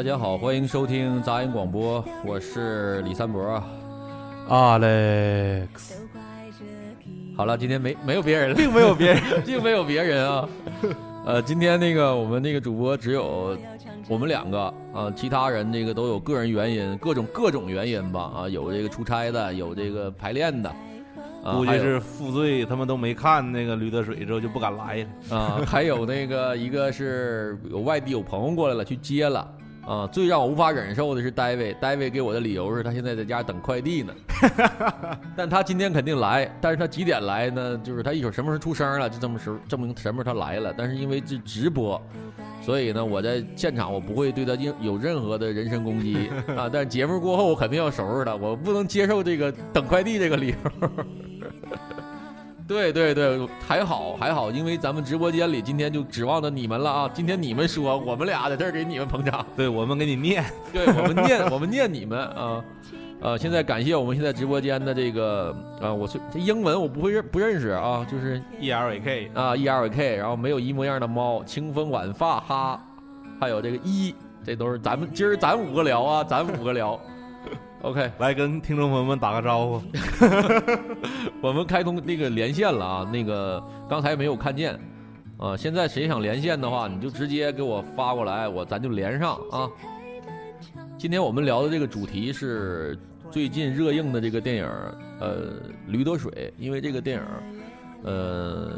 [0.00, 3.62] 大家好，欢迎收听杂音广播，我是李三博。
[4.48, 5.66] Alex，
[7.36, 9.22] 好了，今天没没有别人了，并没有别人。
[9.44, 10.48] 并没有别人啊。
[11.26, 13.54] 呃，今天那个我们那个主播只有
[14.08, 20.70] 我们两个啊，其他人那个都有个人原因，各种各种原因吧啊，有这个出差的，有这个排练的，
[21.44, 25.36] 啊，估计是负罪，他们都没看那个驴得水之后就不敢来了。
[25.36, 29.46] 啊，还有那个一个是有外地有朋友过来了去接了
[29.92, 30.06] 啊。
[30.12, 31.76] 最让我无法忍受的是 David。
[31.80, 34.14] David 给我的理由是他现在在家等快递呢，
[35.36, 37.80] 但他今天肯定来，但是他几点来呢？
[37.82, 40.72] 就是他一会儿什么时候出声了，就这么时候证明什么时候他来了。
[40.76, 42.00] 但是因为这直播，
[42.62, 46.70] 所以呢，我在现场我不会对他有有任何的人身攻击 啊。
[46.72, 50.90] 但节目过后我肯定要收拾他，我不能接受这个等快递这个理由。
[52.70, 57.10] 对对对，还好还好，因为咱们直播间里今天就指望着你们了啊！
[57.12, 62.64] 今天你们说，我们俩在这儿给你们捧场，对我们给你念，对我们念我们念你们啊。
[63.20, 72.80] 呃，现在感谢我们现在直播间的这个啊，我是这英文我不会认不认识啊，就是 E L A K，啊 E R K，然后没有一模一样的猫，清风晚发哈，
[73.40, 74.14] 还有这个一，
[74.46, 76.96] 这都是咱们今儿咱五个聊啊，咱五个聊。
[77.82, 79.82] OK，来跟听众朋友们打个招呼。
[81.40, 84.78] 我们开通那个连线了啊，那个刚才没有看见，
[85.38, 89.66] 啊，现在谁想连线的话，你就直接给我发过来，我咱就连上啊。
[90.98, 92.98] 今天我们聊的这个主题是
[93.30, 94.66] 最近热映的这个电影，
[95.18, 95.46] 呃，
[95.86, 97.22] 《驴得水》，因为这个电影，
[98.02, 98.72] 呃，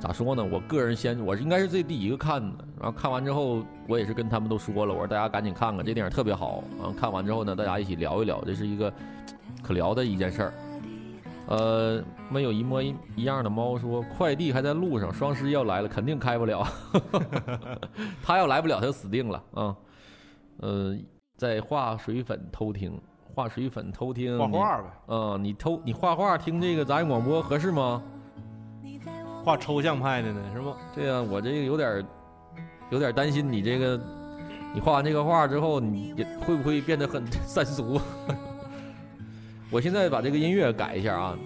[0.00, 0.44] 咋说呢？
[0.44, 6.62] 我个人先，我应该是最第一个看的，然后看完之后，我也是跟他们都说了，我说大家赶紧看看，这电影特别好。
[6.78, 8.92] 然后看完之后呢，大家一起聊一聊，这是一个
[9.62, 10.52] 可聊的一件事儿。
[11.48, 16.64] 呃，没有一模一一样的猫说快递还在路上，双十一要来了，肯定开不了。
[18.22, 19.74] 他要来不了，他就死定了啊。
[20.58, 20.96] 呃，
[21.36, 23.00] 在画水粉偷听，
[23.34, 28.02] 画水粉偷听，画画呗，嗯、你偷你画画听这个杂音广播合适吗？
[29.48, 30.76] 画抽象派的呢，是吗？
[30.94, 32.04] 对呀、我这个有点儿
[32.90, 33.98] 有点儿担心你这个，
[34.74, 37.98] 你画完这个画之后，你也会不会变得很 三俗？
[39.72, 41.38] 我现在把这个音乐改一下啊，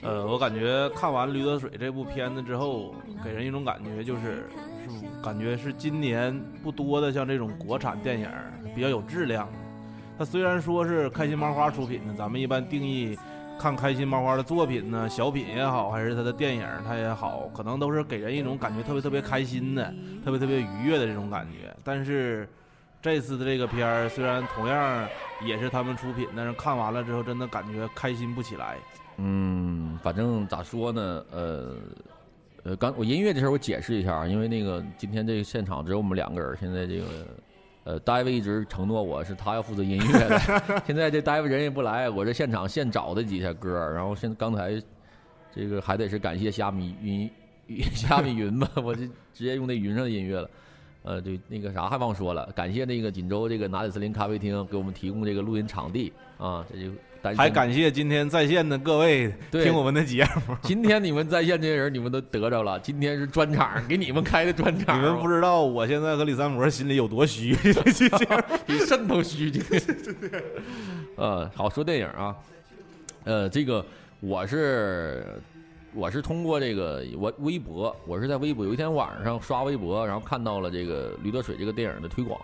[0.00, 4.48] 呃，我感觉看完《驴得水》这部片子之后，给人一种感觉就是，
[4.88, 8.26] 是感觉是今年不多的像这种国产电影
[8.74, 9.46] 比较有质量。
[10.18, 13.18] 它虽然说是开心麻花出品的，咱们一般定义
[13.58, 19.92] 看开心麻花的作品呢，小品也好，还是他的电影他也好，可能都是给人一种感觉特别特别开心的、
[20.24, 21.74] 特别特别愉悦的这种感觉。
[21.82, 22.48] 但是
[23.00, 25.08] 这次的这个片儿，虽然同样
[25.44, 28.76] 也是他们出品，但是看完了之后，真的感觉开心不起来。
[29.16, 31.76] 嗯，反正咋说呢，呃，
[32.64, 37.06] 呃，刚我音乐这事儿我解释一下啊，因为那个今天这个现场只有我们两个人，现在这个
[37.86, 40.38] 呃，大卫一直承诺我是他要负责音乐的，
[40.84, 44.82] 现在这大卫人也不来，我这现场现找的几下歌，然后现刚才
[45.54, 47.30] 这个还得是感谢虾米云
[47.68, 49.02] 云虾米云吧，我就
[49.32, 50.50] 直接用那云上的音乐了。
[51.04, 56.90] 呃，对，那个啥还忘说了，感谢那个锦州这个拿铁森林咖啡厅给我们提供这个录音场地啊，这就
[57.34, 60.56] 还感谢今天在线的各位对听我们的节目。
[60.62, 62.78] 今天你们在线这些人，你们都得着了。
[62.80, 64.98] 今天是专场，给你们开的专场。
[64.98, 67.56] 你们不知道我现在和李三模心里有多虚。
[68.66, 69.50] 比肾都虚。
[69.50, 69.82] 今天，
[71.16, 72.36] 呃，好说电影啊，
[73.24, 73.84] 呃，这个
[74.20, 75.24] 我是
[75.94, 82.38] 我是通过这个我微博，我是在微博有一天晚上刷微博，然后看到了这个《驴得水》这个电影的推广。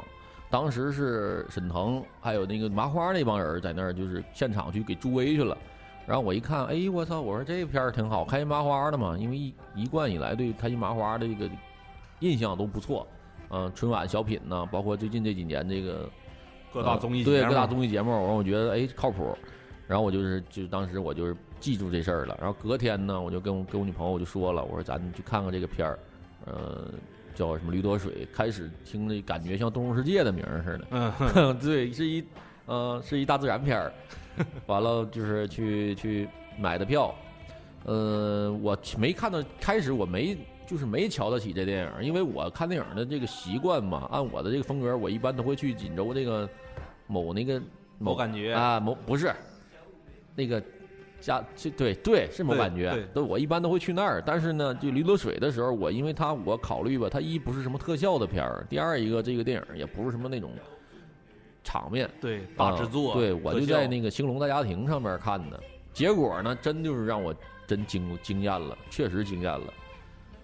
[0.52, 5.56] 当时是沈腾还有那个麻花那帮人在那儿，就是现场去给助威去了。
[6.06, 7.22] 然后我一看，哎，我操！
[7.22, 11.48] 我说这片儿挺好，开心麻花的嘛，因为一一贯以来对开心麻花的这个
[12.18, 13.06] 印象都不错。
[13.48, 16.06] 嗯、春晚小品呢，包括最近这几年这个
[16.70, 19.34] 各大综艺对各大综艺节目，然后我觉得哎靠谱，
[19.86, 25.98] 然后我就是就当时我就是记住这事儿了，然后隔天呢，我就跟我跟我女朋友我就说了，我说咱去看看这个片儿，
[26.44, 26.88] 呃，
[27.34, 30.86] 叫什么《驴得水》，开始听着感觉像《动物世界》的名儿似的，
[31.34, 32.24] 嗯， 对，是一
[32.66, 33.92] 呃是一大自然片儿，
[34.66, 37.14] 完了就是去去买的票，
[37.84, 40.36] 呃，我没看到开始我没
[40.66, 46.48] 就是没瞧得起这电影，因为我看电影的这个习惯嘛，按我的这个风格，我一般都会去锦州那个
[47.06, 47.60] 某那个
[47.98, 48.52] 某感觉。
[48.52, 49.32] 啊某不是
[50.34, 50.62] 那个
[51.22, 54.22] 家这对对是某对感觉对，我一般都会去那儿。
[54.26, 60.50] 但是呢，就驴得水的时候，我因为它我考虑吧，它一不是什么特效的片儿，第二一个这个电影也不是什么那种
[61.64, 65.58] 场面对大制作，啊对我就在那个兴隆大家庭上面看的，
[65.92, 67.34] 结果呢，真就是让我
[67.66, 69.72] 真惊惊艳了，确实惊艳了。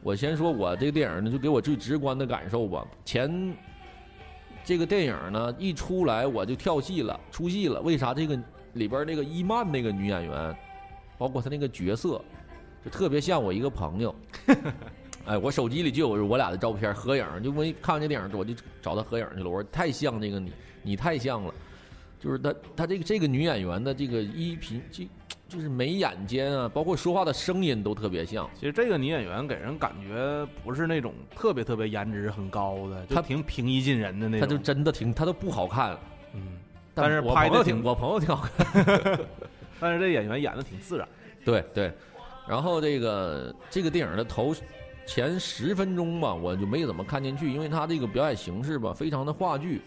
[0.00, 2.86] 我先说我这个电影呢，就给我最直观的感受吧。
[3.04, 3.52] 前
[4.64, 7.80] 这个电影呢一出来我就跳戏了，出戏了。
[7.80, 8.14] 为啥？
[8.14, 8.38] 这个
[8.75, 10.56] 里边那个伊曼那个女演员，
[11.18, 12.22] 包括她那个角色，
[12.84, 14.14] 就特别像我一个朋友。
[15.26, 19.50] 哎，我手机里就有我俩的照片合影，就我一看完这电影，我就找她合影去了。
[19.50, 21.52] 我说太像这个你，你太像了。
[22.18, 25.04] 就是她，她这个这个女演员的这个衣品，就
[25.48, 28.48] 就是眉眼间啊，包括说话的声音都特别像。
[28.54, 34.54] 其实这个女演员给人感觉不是那种特别特别颜值很高的，她挺平易近人的那种她。
[34.54, 35.96] 就真的挺，她都不好看，
[36.32, 36.40] 嗯，
[36.94, 39.20] 但是我拍的挺，朋友挺，我朋友挺好看。
[39.80, 41.08] 但是这演员演的挺自然。
[41.44, 41.92] 对对，
[42.48, 44.54] 然后这个这个电影的头
[45.06, 49.80] 前十分钟吧，我就没怎么看进去，因为他这个表演形式吧，非常的话剧，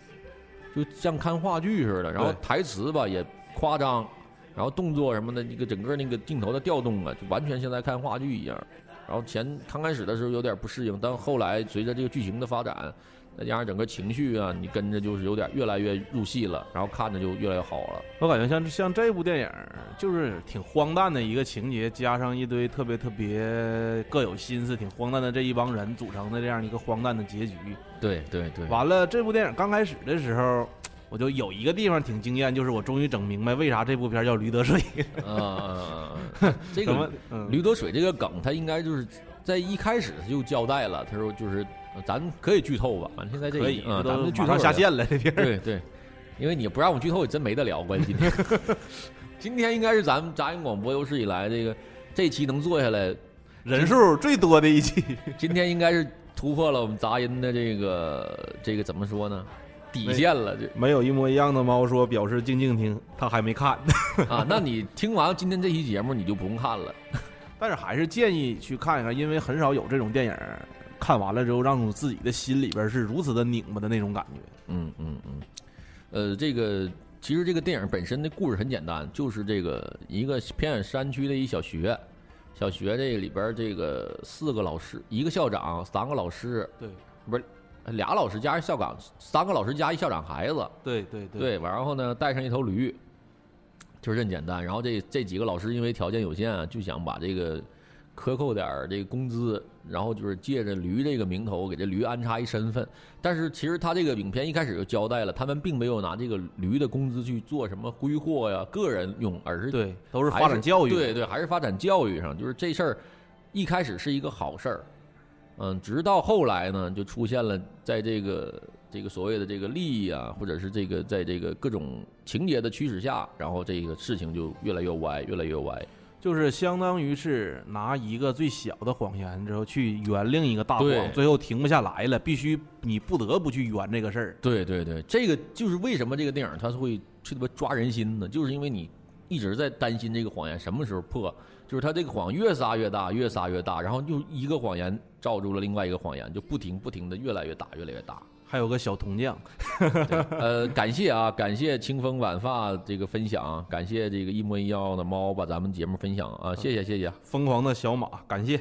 [0.75, 2.11] 就像看话剧似的。
[2.11, 3.23] 然后台词吧也
[3.53, 4.07] 夸张，
[4.55, 8.59] 然后动作什么的，那个整个那个镜头的调动啊，就完全像在看话剧一样。
[9.07, 12.93] 然后前刚开始的时候有点不适应，但后来随着这个剧情的发展，
[13.37, 18.01] 再加上整个情绪啊，你跟着就是有点越来越入戏了，然后看着就越来越好了。
[18.19, 19.49] 我感觉像像这部电影
[19.97, 27.55] 就是挺荒诞的一个情节，加上一堆特别特别各有心思、挺荒诞的这一帮人组成的这样一个荒诞的结局。
[27.99, 30.67] 对对对，完了，这部电影刚开始的时候，
[31.09, 34.79] 我就有一个地方挺惊艳，就是我终于整明白为啥这部片叫《驴得水》。
[35.25, 35.63] 啊啊
[36.41, 36.47] 啊！
[36.47, 37.11] 啊 这个？
[37.29, 39.07] 嗯，驴得水这个梗，它应该就是
[39.43, 41.05] 在一开始就交代了。
[41.05, 41.65] 他说就是，呃
[42.05, 43.11] 咱可以剧透吧？
[43.15, 45.43] 反正现在这可以，啊，咱们剧透下线了这片儿。
[45.43, 45.81] 对对，
[46.39, 47.83] 因为你不让我剧透，也真没得聊。
[47.83, 48.31] 关系今天，
[49.39, 51.75] 今天应该是咱们杂音广播有史以来这个
[52.13, 53.15] 这期能做下来，
[53.63, 55.03] 人数最多的一期。
[55.37, 59.45] 今天应该是突破了我们杂音的这个这个怎么说呢？
[59.91, 63.77] 底线了，这没有一模一样的猫说表示静静听，他还没看，
[64.29, 66.95] 啊，那你听完今天这期节目，你就不用看了。
[67.59, 70.65] 但是还是建议去看一看，因为很少有这种电影儿
[71.01, 74.39] 看完了之后让自己的心里边是如此的拧巴的那种感觉。
[74.67, 75.41] 嗯嗯嗯，
[76.11, 76.87] 呃，这个
[77.19, 81.99] 其实这个电影本身的故事很简单，就是这个一个偏远山区的一小学，
[82.53, 86.87] 小学这里边这个四个老师，一个校长，三个老师，对
[87.27, 87.43] 不是
[87.85, 92.95] 俩老师加一校长，三个老师加一校长孩子，对对对，然后呢带上一头驴，
[93.99, 94.63] 就是这么简单。
[94.63, 97.59] 然后这这几个老师因为条件有限啊，就想把这个
[98.13, 102.87] 克扣点儿这个工资，然后就是借着驴这个名头给这驴安插一身份。
[103.21, 110.89] 但是其实他这个影片一开始就交代了，他们并没有拿这个驴的工资去做什么挥霍呀、个人用，而是对，都是发展教育。
[110.89, 112.97] 对对，还是发展教育上，就是这事儿
[113.51, 114.85] 一开始是一个好事儿，
[115.57, 125.85] 嗯，直到后来呢，就出现了在这个这个所谓的这个利益啊，或者是这个在这个各种情节的驱使下，然后这个事情就越来越歪，越来越歪。
[126.21, 134.37] 就是相当于是拿一个最小的谎言之后去圆另一个大对谎，最后停不下来了，必须你不得不去圆这个事儿。
[134.39, 138.29] 对对对，这个就是为什么这个电影它是会特别抓人心呢？
[138.29, 138.87] 就是因为你
[139.27, 141.33] 一直在担心这个谎言什么时候破，
[141.67, 148.21] 就是它这个谎越撒越大，越撒越大，然后就一个谎言罩住了另外一个谎言，就不停不停的越来越大，越来越大。
[148.51, 149.37] 还有个小铜匠，
[149.79, 157.09] 对呃，感谢啊，感谢清风晚发这个分享，感谢这个一模一样的猫把咱们节目分享啊，谢谢谢谢。
[157.23, 158.59] 疯狂的小马，感谢，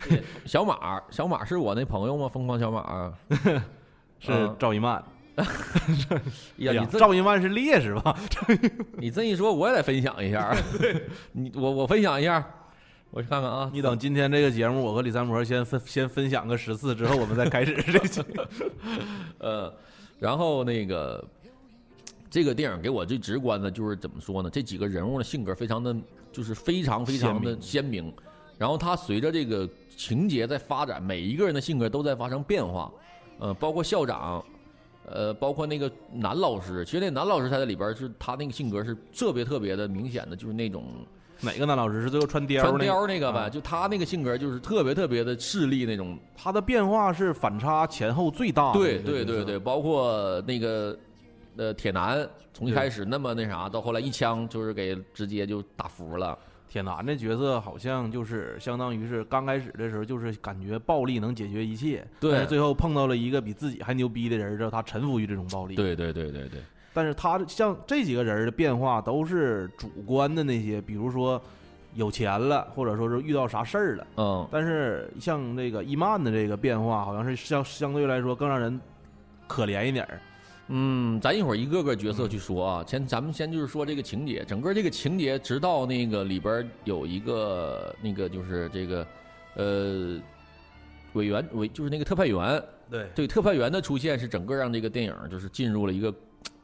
[0.46, 2.26] 小马，小马是我那朋友吗？
[2.26, 3.12] 疯狂小马，
[4.18, 5.04] 是嗯赵一曼。
[6.56, 8.16] 呀，赵一曼是烈士吧？
[8.96, 10.56] 你这一说，我也得分享一下。
[11.32, 12.42] 你我我分享一下，
[13.16, 13.70] 我去看看啊。
[13.72, 18.22] 你等今天这个节目，我和李三模先分先分享个十次之后，我们再开始 这期。
[19.40, 19.72] 呃，
[20.18, 21.24] 然后那个
[22.28, 24.50] 这个电影给我最直观的就是怎么说呢？
[24.50, 25.96] 这几个人物的性格非常的，
[26.30, 28.12] 就是非常非常的鲜明。
[28.58, 32.92] 然后他随着这个情节在发展，每一个人的性格都在发生变化。
[33.38, 34.44] 呃，包括校长，
[35.06, 40.84] 呃，包括那个男老师，其实那男老师他在里边是他那个性格是特别特别的明显的，就是那种
[41.40, 42.92] 哪个男老师是最后穿貂穿那个？
[42.92, 48.78] 貂那个呗，啊就他那个性格就是特别特别的势利那种他的变化是反差前后最大的。
[48.78, 50.96] 对对对对，，包括那个
[51.56, 56.38] 呃铁男，从一开始那么那啥，到后来一枪就是给直接就打服了。
[56.68, 66.60] 铁男这角色好像就是相当于是刚开始的时候就是感觉暴力能解决一切，对但是最后碰到了一个比自己还牛逼的人之后，他臣服于这种暴力。，对对对对对，
[66.96, 71.38] 但是他像这几个人的变化都是主观的那些，比如说
[71.92, 74.06] 有钱了，或者说是遇到啥事儿了。
[74.16, 78.80] 嗯，但是像这个伊曼的这个变化，好像是相相对来说更让人
[79.46, 80.20] 可怜一点儿。
[80.68, 82.84] 嗯，咱一会儿一个个角色去说啊。
[82.88, 89.06] 先，咱们先就是说这个情节，整个这个情节，直到那个里边有一个那个就是这个，
[89.56, 90.18] 呃，
[91.12, 96.12] 委员委就是那个特派员，对对特派员的出现是整个让这个电影就是进入了一个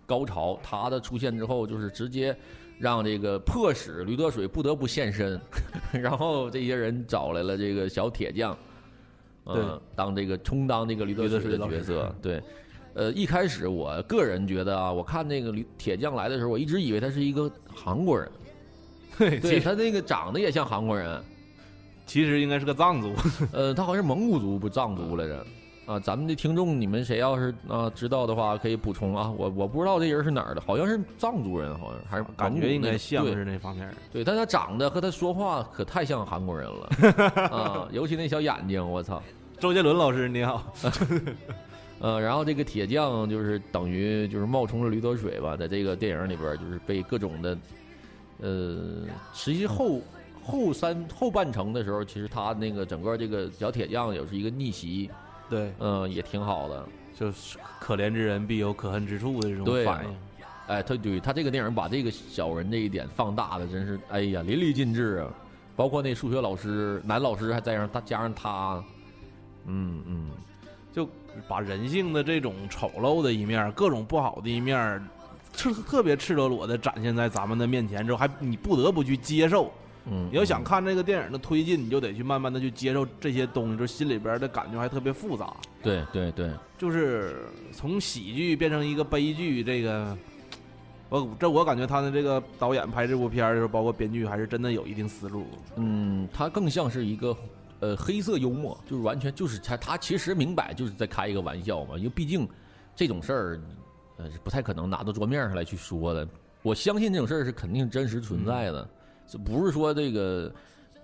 [0.07, 0.59] 高潮。
[0.63, 2.37] 他的出现之后，就是直接
[2.79, 5.41] 让这个迫使驴得水不得不现身，
[5.93, 8.57] 然后这些人找来了这个小铁匠，
[9.47, 12.43] 嗯呃，当这个充当这个驴得水的角色，对。
[12.95, 18.31] 呃，一开始我个人觉得啊，我看那个驴铁匠来的时候，我一直以为他是一个韩国人，
[19.17, 21.19] 对，对他那个长得也像韩国人，
[22.05, 23.15] 其实应该是个藏族。
[23.51, 25.47] 呃，他好像是蒙古族不藏族来着。
[25.85, 29.33] 啊，咱们的听众，你们谁要是啊知道的话，可以补充啊。
[29.37, 33.95] 我我不知道这人是哪儿的，好像是藏族人，好像还是感觉应该像对是那方面儿。
[34.13, 39.21] 对，但他长得和他说话可太像韩国人了 啊，尤其那小眼睛，我操。
[39.59, 40.73] 周杰伦老师你好，
[42.01, 47.59] 呃，然后这个铁匠就是等于就是冒充了驴得水吧，在这个电影里边就是被各种的，
[48.41, 50.01] 呃，实际后
[50.43, 55.09] 后三后半程的时候，其实他那个整个这个小铁匠也是一个逆袭，
[55.53, 56.89] 对，嗯、也挺好的。
[57.15, 60.17] 就是可怜之人必有可恨之处的这种反应。
[60.67, 65.29] 哎，他对他这个电影把这个小人这一点放大的，真是哎呀淋漓尽致啊！
[65.77, 68.83] 包括那数学老师男老师还在上，他加上他，
[69.67, 70.31] 嗯嗯，
[70.91, 71.07] 就
[71.47, 75.07] 把人性的这种丑陋的一面、各种不好的一面，
[75.53, 79.71] 赤特别赤裸裸的展现在咱们的面前之后，还你不得不去接受。
[80.11, 85.55] 嗯，你要想看这个电影的推进，你就得去慢慢的去接受这些东西，就心里边的感觉还特别复杂。
[85.83, 90.17] 对对对，就是从喜剧变成一个悲剧，这个，
[91.09, 95.47] 我这我感觉他的这个导演拍这部片儿的时候，包括编剧，还是真的有一定思路。
[95.77, 97.37] 嗯，他更像是一个
[97.81, 102.49] 呃黑色幽默，就是完全就是他他其实明摆就是在开一个玩笑嘛，因为毕竟
[102.97, 103.61] 这种事儿
[104.17, 106.27] 呃是不太可能拿到桌面上来去说的。
[106.63, 108.89] 我相信这种事儿是肯定真实存在的，
[109.33, 110.53] 这不是说这个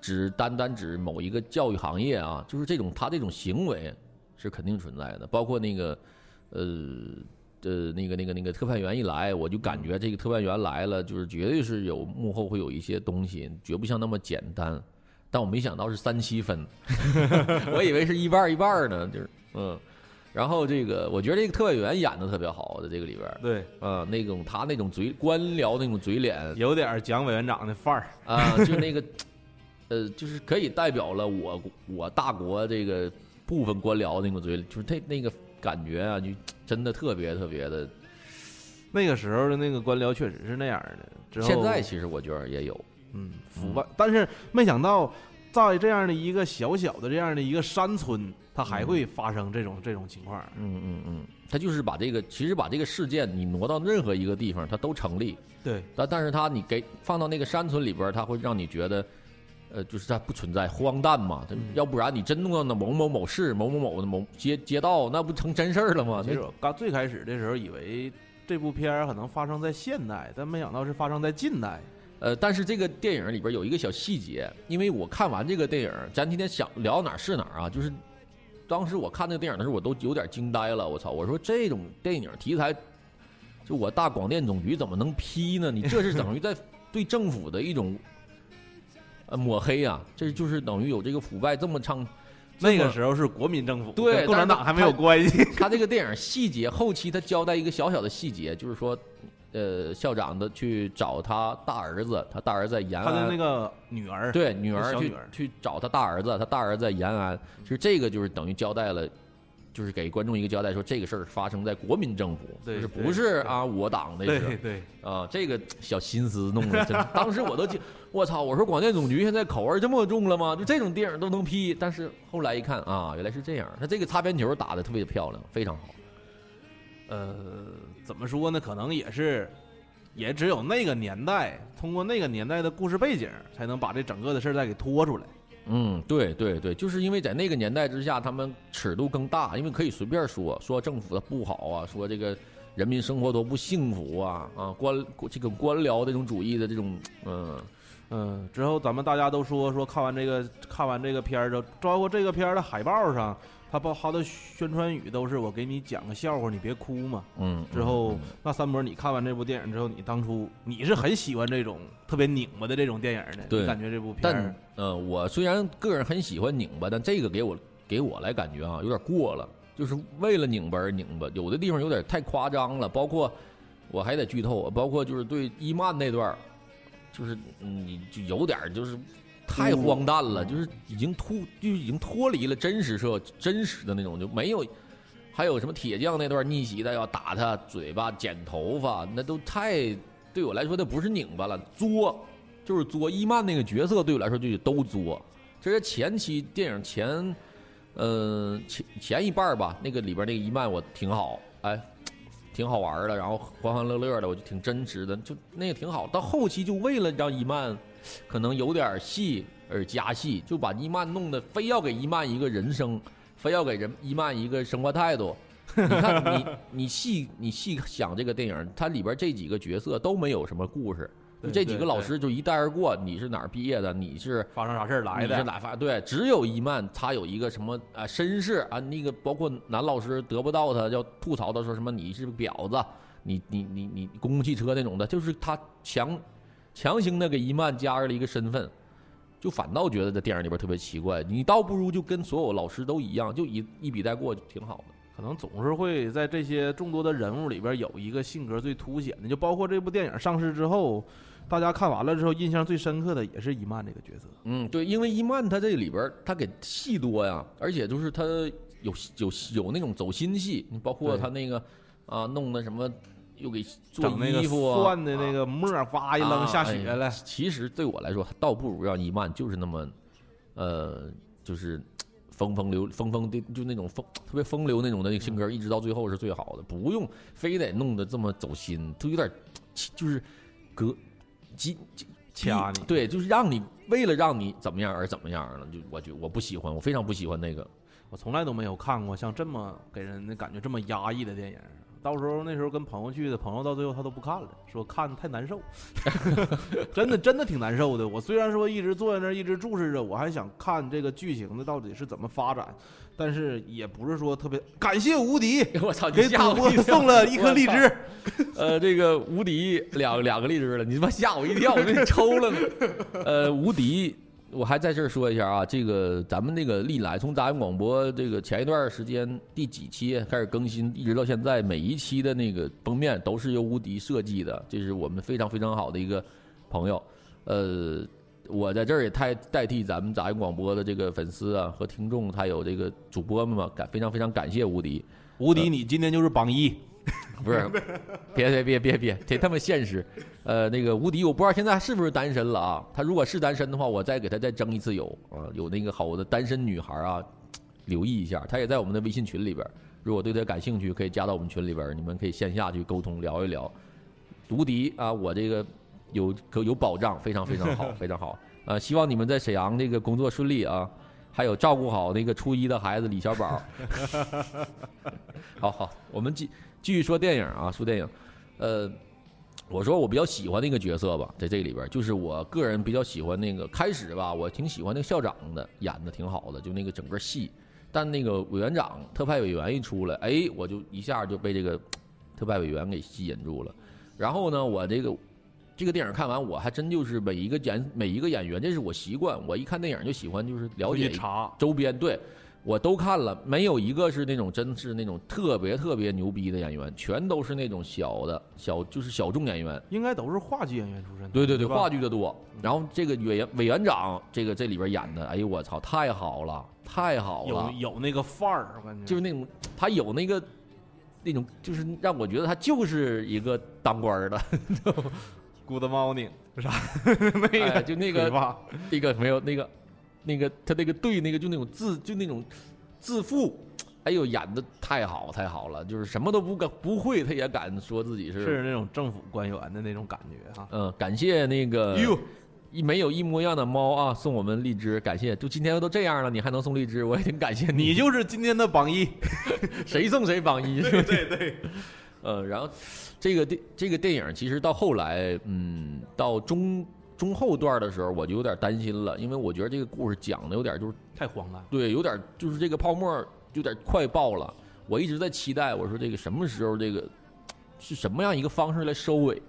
[0.00, 3.90] 只单单指某一个教育行业啊，就是这种他这种行为
[4.36, 5.98] 是肯定存在的，包括那个
[6.50, 6.62] 呃。
[7.62, 14.80] 呃，那个、那个、那个特派员一来，我就感觉这个特派员来了，就是绝对是有幕后会有一些东西，绝不像那么简单。
[15.28, 16.64] 但我没想到是三七分，
[17.74, 19.76] 我以为是一半一半呢，就是嗯。
[20.32, 28.06] 然后这个，我觉得这个特派员演的特别好，在这个里边儿，对，啊，那种他那种嘴官僚那种嘴脸有点蒋委员长的范儿。
[28.24, 29.02] 啊，就那个
[29.88, 33.10] 呃，就是可以代表了我我大国这个
[33.46, 36.28] 部分官僚那种嘴，就是他那个感觉啊，就
[36.66, 37.88] 真的特别特别的。
[38.92, 41.08] 那个时候的那个官僚确实是那样的。
[41.30, 45.12] 之后现在其实我觉得也有，嗯腐败，但是没想到
[45.52, 50.42] 在这样的一个小小的这样的一个山村，它还会发生这种这种情况。
[50.58, 55.38] 嗯嗯嗯，他就是把这个，其实把这个事件你挪到任何一个地方，它都成立。
[55.62, 59.06] 对，但但是它你给放到那个山村里边儿，它会让你觉得，
[59.70, 61.46] 呃，就是它不存在荒诞嘛。
[61.74, 66.16] 要不然你真弄到那某某某市、某某某的某街街道，那不成真事儿了吗？
[66.26, 68.12] 那其实我刚最开始的时候以为
[68.44, 71.80] 这部片儿可能发生在现代，但没想到是发生在近代。
[72.20, 77.92] 呃，但是这个电影里边有一个小细节，因为我看完这个电影，咱今天想聊哪儿是哪儿啊，就是
[78.68, 80.86] 当时我看那个电影的时候，我都有点惊呆了。
[80.86, 81.10] 我操！
[81.10, 82.72] 我说这种电影题材，
[83.66, 85.70] 就我大广电总局怎么能批呢？
[85.70, 86.54] 你这是等于在
[86.92, 87.96] 对政府的一种
[89.26, 90.00] 呃抹黑啊！
[90.14, 92.06] 这就是等于有这个腐败这么长。
[92.60, 95.44] 那个，时候是国民政府，对共产党还没有关系。
[95.56, 98.98] 他这个电影细节后期他交代一个小小的细节，就是说，
[99.52, 107.38] 呃，校长的去找他大儿子，他大儿子在延安，他的那个女儿，对女儿去去找他大儿子，他大儿子在延安。
[107.62, 109.08] 其实这个就是等于交代了，
[109.72, 117.80] 就是给观众一个交代，说这个事儿发生在国民政府，对就是不是啊我党的对对，啊，这个小心思弄的，真 的当时我都记，
[118.12, 118.42] 我操！
[118.42, 120.54] 我说广电总局现在口味这么重了吗？
[120.54, 121.74] 就这种电影都能批？
[121.74, 123.66] 但是后来一看啊，原来是这样。
[123.80, 125.88] 他这个擦边球打的特别漂亮，非常好。
[127.08, 127.26] 呃，
[128.04, 128.60] 怎么说呢？
[128.60, 129.50] 可能也是，
[130.14, 135.24] 也只有那个年代，通过那个年代的故事背景，才能把这整个的事儿再给拖出来。
[135.70, 142.36] 嗯，对对对，就是因为在那个年代之下，他们尺度更大，因为可以随便说说政府的不好啊，说这个
[142.74, 147.56] 人民生活多不幸福啊啊，官这个官僚这种主义的这种嗯
[148.10, 153.36] 嗯，之后咱们大家都说说看完这个看完这个片儿之后，包括这个片儿的海报上，
[153.70, 157.24] 他包他的宣传语都是我给你讲个笑话，你别哭嘛。
[157.38, 167.56] 嗯，之后嗯，那三博，你看完这部电影之后，你当初你是很喜欢这种特别拧巴的这种电影的，对你感觉这部片但儿呃，我虽然个人很喜欢拧巴，但这个给我
[167.86, 172.88] 给我来感觉啊，有点过了，就是为了拧巴而拧巴，有的地方有点太夸张了。
[172.88, 173.30] 包括
[173.90, 176.34] 我还得剧透，包括就是对伊曼那段，
[177.12, 178.98] 就是嗯你就有点就是
[179.48, 184.64] 太荒诞了，就是已经脱就已经脱离了真实社真实的那种，就没有。
[185.32, 189.96] 还有什么铁匠那段逆袭的要打他嘴巴、剪头发，那都太
[190.34, 192.26] 对我来说那不是拧巴了，作
[192.64, 193.08] 就是作。
[193.08, 195.24] 伊曼那个角色对我来说就都作。
[195.60, 197.36] 这是前期电影前，
[197.94, 201.80] 呃前前一半儿吧，那个里边那个伊曼我挺好，哎，
[202.52, 206.08] 挺好玩的，然后欢欢乐乐的，我就挺真实的，就那个挺好。
[206.08, 207.78] 到后期就为了让伊曼
[208.26, 213.00] 可能有点戏而加戏，就把伊曼弄得非要给伊曼一个人生，
[213.36, 215.36] 非要给人伊曼一个生活态度。
[215.76, 221.08] 你看你你细你细想这个电影，它里边这几个角色都没有什么故事，
[221.42, 222.96] 就这几个老师就一带而过。
[222.96, 223.92] 你是哪儿毕业的？
[223.92, 225.44] 你是发生啥事儿来你是的？
[225.44, 225.76] 哪发？
[225.76, 232.82] 对，只有伊曼他有一个什么啊身世啊，那个包括男老师得不到他，要吐槽他说什么你是婊子，
[233.22, 236.18] 你你你你公共汽车那种的，就是他强
[236.74, 238.70] 强行的给伊曼加入了一个身份。
[239.40, 244.84] 就反倒觉得这电影里边特别奇怪，你倒不如就跟所有老师都一样，就一一笔带过就挺好的。
[245.16, 251.04] 可能总是会在这些众多的人物里边有一个性格最凸显的，就包括这部电影上市之后，
[251.48, 254.26] 大家看完了之后印象最深刻的也是伊曼这个角色。
[254.42, 258.24] 嗯，对，因为伊曼他这里边儿他给戏多呀，而且就是他
[258.82, 261.62] 有有有那种走心戏，你包括对他那个
[262.06, 262.88] 啊弄的什么，
[263.38, 267.10] 又给做整那个衣服啊，蒜的那个沫儿，哇一扔啊下雪了哎。
[267.24, 269.88] 其实对我来说，倒不如让伊曼就是那么，
[270.54, 271.10] 呃，
[271.42, 271.80] 就是
[272.30, 279.30] 风风流风风的，就那种风特别风流那种的那个性格，一直到最后是最好的，不用非得弄得这么走心，就有点
[279.94, 280.22] 就是
[280.74, 280.94] 隔
[281.56, 281.76] 激
[282.34, 287.66] 掐你对，就是让你为了让你怎么样而怎么样了，就我觉我不喜欢，我非常不喜欢那个。
[288.10, 291.58] 我从来都没有看过像这么给人的感觉这么压抑的电影。
[292.02, 295.60] 到时候那时候跟朋友去的，朋友到最后他都不看了，说看太难受，
[296.94, 298.06] 真的真的挺难受的。
[298.06, 302.66] 我虽然说一直坐在那儿一直注视着，我还想看这个剧情的到底是怎么发展，
[303.16, 307.66] 但是也不是说特别感谢无敌 我操，你给主播送了一颗荔。
[307.66, 307.96] 枝。
[308.56, 312.58] 呃，这个无敌两两个荔枝了，你他妈吓我一跳，我给你抽了呢。
[313.24, 314.14] 呃，无敌，
[314.50, 326.24] 我还在这儿说一下啊，这个咱们那个历来从杂音广播这个前一段时间第几期开始更新，一直到现在，每一期的那个封面都是由无敌设计的，这是我们非常非常好的一个
[326.70, 327.02] 朋友。
[327.44, 328.06] 呃，
[328.48, 335.04] 我在这儿也代代替咱们杂音广播的这个粉丝啊和听众，还有这个主播们嘛，感非常非常感谢无敌。
[335.38, 336.74] 无敌，你今天就是榜一。
[337.44, 337.70] 不是，
[338.34, 340.04] 别别别别别，别他妈现实。
[340.44, 342.84] 呃，那个无敌，我不知道现在是不是单身了啊？
[342.92, 347.22] 他如果是单身的话，我再给他再征一次友啊，有那个好的单身女孩啊，
[347.86, 348.44] 留意一下。
[348.48, 349.64] 他也在我们的微信群里边，
[350.02, 353.70] 如果对他感兴趣，可以加到我们群里边，你们可以线下去沟通聊一聊。
[354.50, 355.64] 无敌啊，我这个
[356.12, 358.38] 有可有保障，非常非常好，非常好。
[358.64, 360.88] 呃，希望你们在沈阳这个工作顺利啊，
[361.30, 363.62] 还有照顾好那个初一的孩子李小宝。
[365.60, 366.48] 好好，我们继
[366.82, 368.08] 继续说电影啊，说电影。
[368.58, 368.90] 呃，
[369.68, 377.50] 我说我比较喜欢那个角色吧，在这里边，就是我个人比较喜欢那个开始吧，我挺喜欢那个校长的，演的挺好的，就那个整个戏。
[377.90, 381.80] 但那个委员长特派委员一出来，哎，我就一下就被这个
[382.36, 383.74] 特派委员给吸引住了。
[384.16, 385.16] 然后呢，我这个
[385.76, 389.38] 这个电影看完，我还真就是每一个演每一个演员，这是我习惯。
[389.46, 391.10] 我一看电影就喜欢就是了解，
[391.58, 392.18] 周边，对
[392.68, 399.82] 我都看了，没有一个是那种真是那种特别特别牛逼的演员，全都是那种小的小就是小众演员。
[399.88, 401.30] 应该都是话剧演员出身的。
[401.30, 402.36] 对对对，话剧的多。
[402.60, 410.42] 然后这个委员委员长，这个这里边演的，哎呦我操，太好了，太好了，有那个范儿，我感觉就是那种他有那个
[411.24, 414.38] 那种，就是让我觉得他就是一个当官的，
[415.64, 416.70] Good morning 是啥？
[417.34, 418.30] 那个哎就那个？
[418.90, 419.66] 那个没有那个
[420.28, 422.44] 那个他那个对那个就那种自就那种
[423.00, 423.58] 自负，
[424.04, 430.68] 哎呦演的太好太好了，就是什么都不敢不会，他也敢说自己是是那种政府官员的那种感觉哈。
[430.70, 432.18] 嗯，感谢那个哎呦，
[432.70, 435.34] 一没有一模一样的猫啊，送我们荔枝，感谢。
[435.36, 439.08] 就今天都这样了，你还能送荔枝，我也挺感谢你就是今天的榜一。
[439.86, 441.56] 谁送谁榜一，对对对。
[442.20, 442.68] 呃，然后
[443.18, 446.84] 这个电这个电影其实到后来，嗯，到中
[447.18, 451.62] 中后段的时候，我就有点担心了，因为我觉得这个故事讲的有点就是太荒诞。
[451.68, 453.22] 对，有点就是这个泡沫
[453.54, 454.54] 有点快爆了。
[454.86, 457.04] 我一直在期待，我说这个什么时候这个
[457.80, 459.42] 是什么样一个方式来收尾？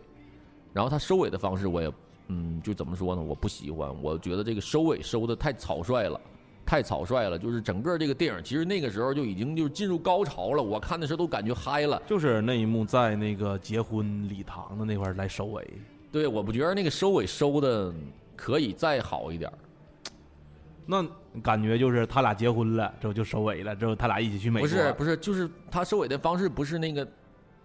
[0.73, 1.91] 然后他收尾的方式我也
[2.27, 3.21] 嗯，就怎么说呢？
[3.21, 6.19] 我不喜欢，我觉得这个收尾收的太草率了，
[6.65, 7.37] 太草率了。
[7.37, 12.01] 就是整个这个电影其实那个时候就已经就进入高潮了，我看的时候都感觉嗨了。
[12.07, 15.67] 就是那一幕在那个结婚礼堂的那块来收尾。
[16.11, 17.93] 对，我不觉得那个收尾收的
[18.35, 19.57] 可以再好一点儿。
[20.85, 21.05] 那
[21.43, 24.75] 感觉就是他俩结婚了之后就收尾了，之后他俩一起去美国不。
[24.75, 27.07] 是不是，就是他收尾的方式不是那个，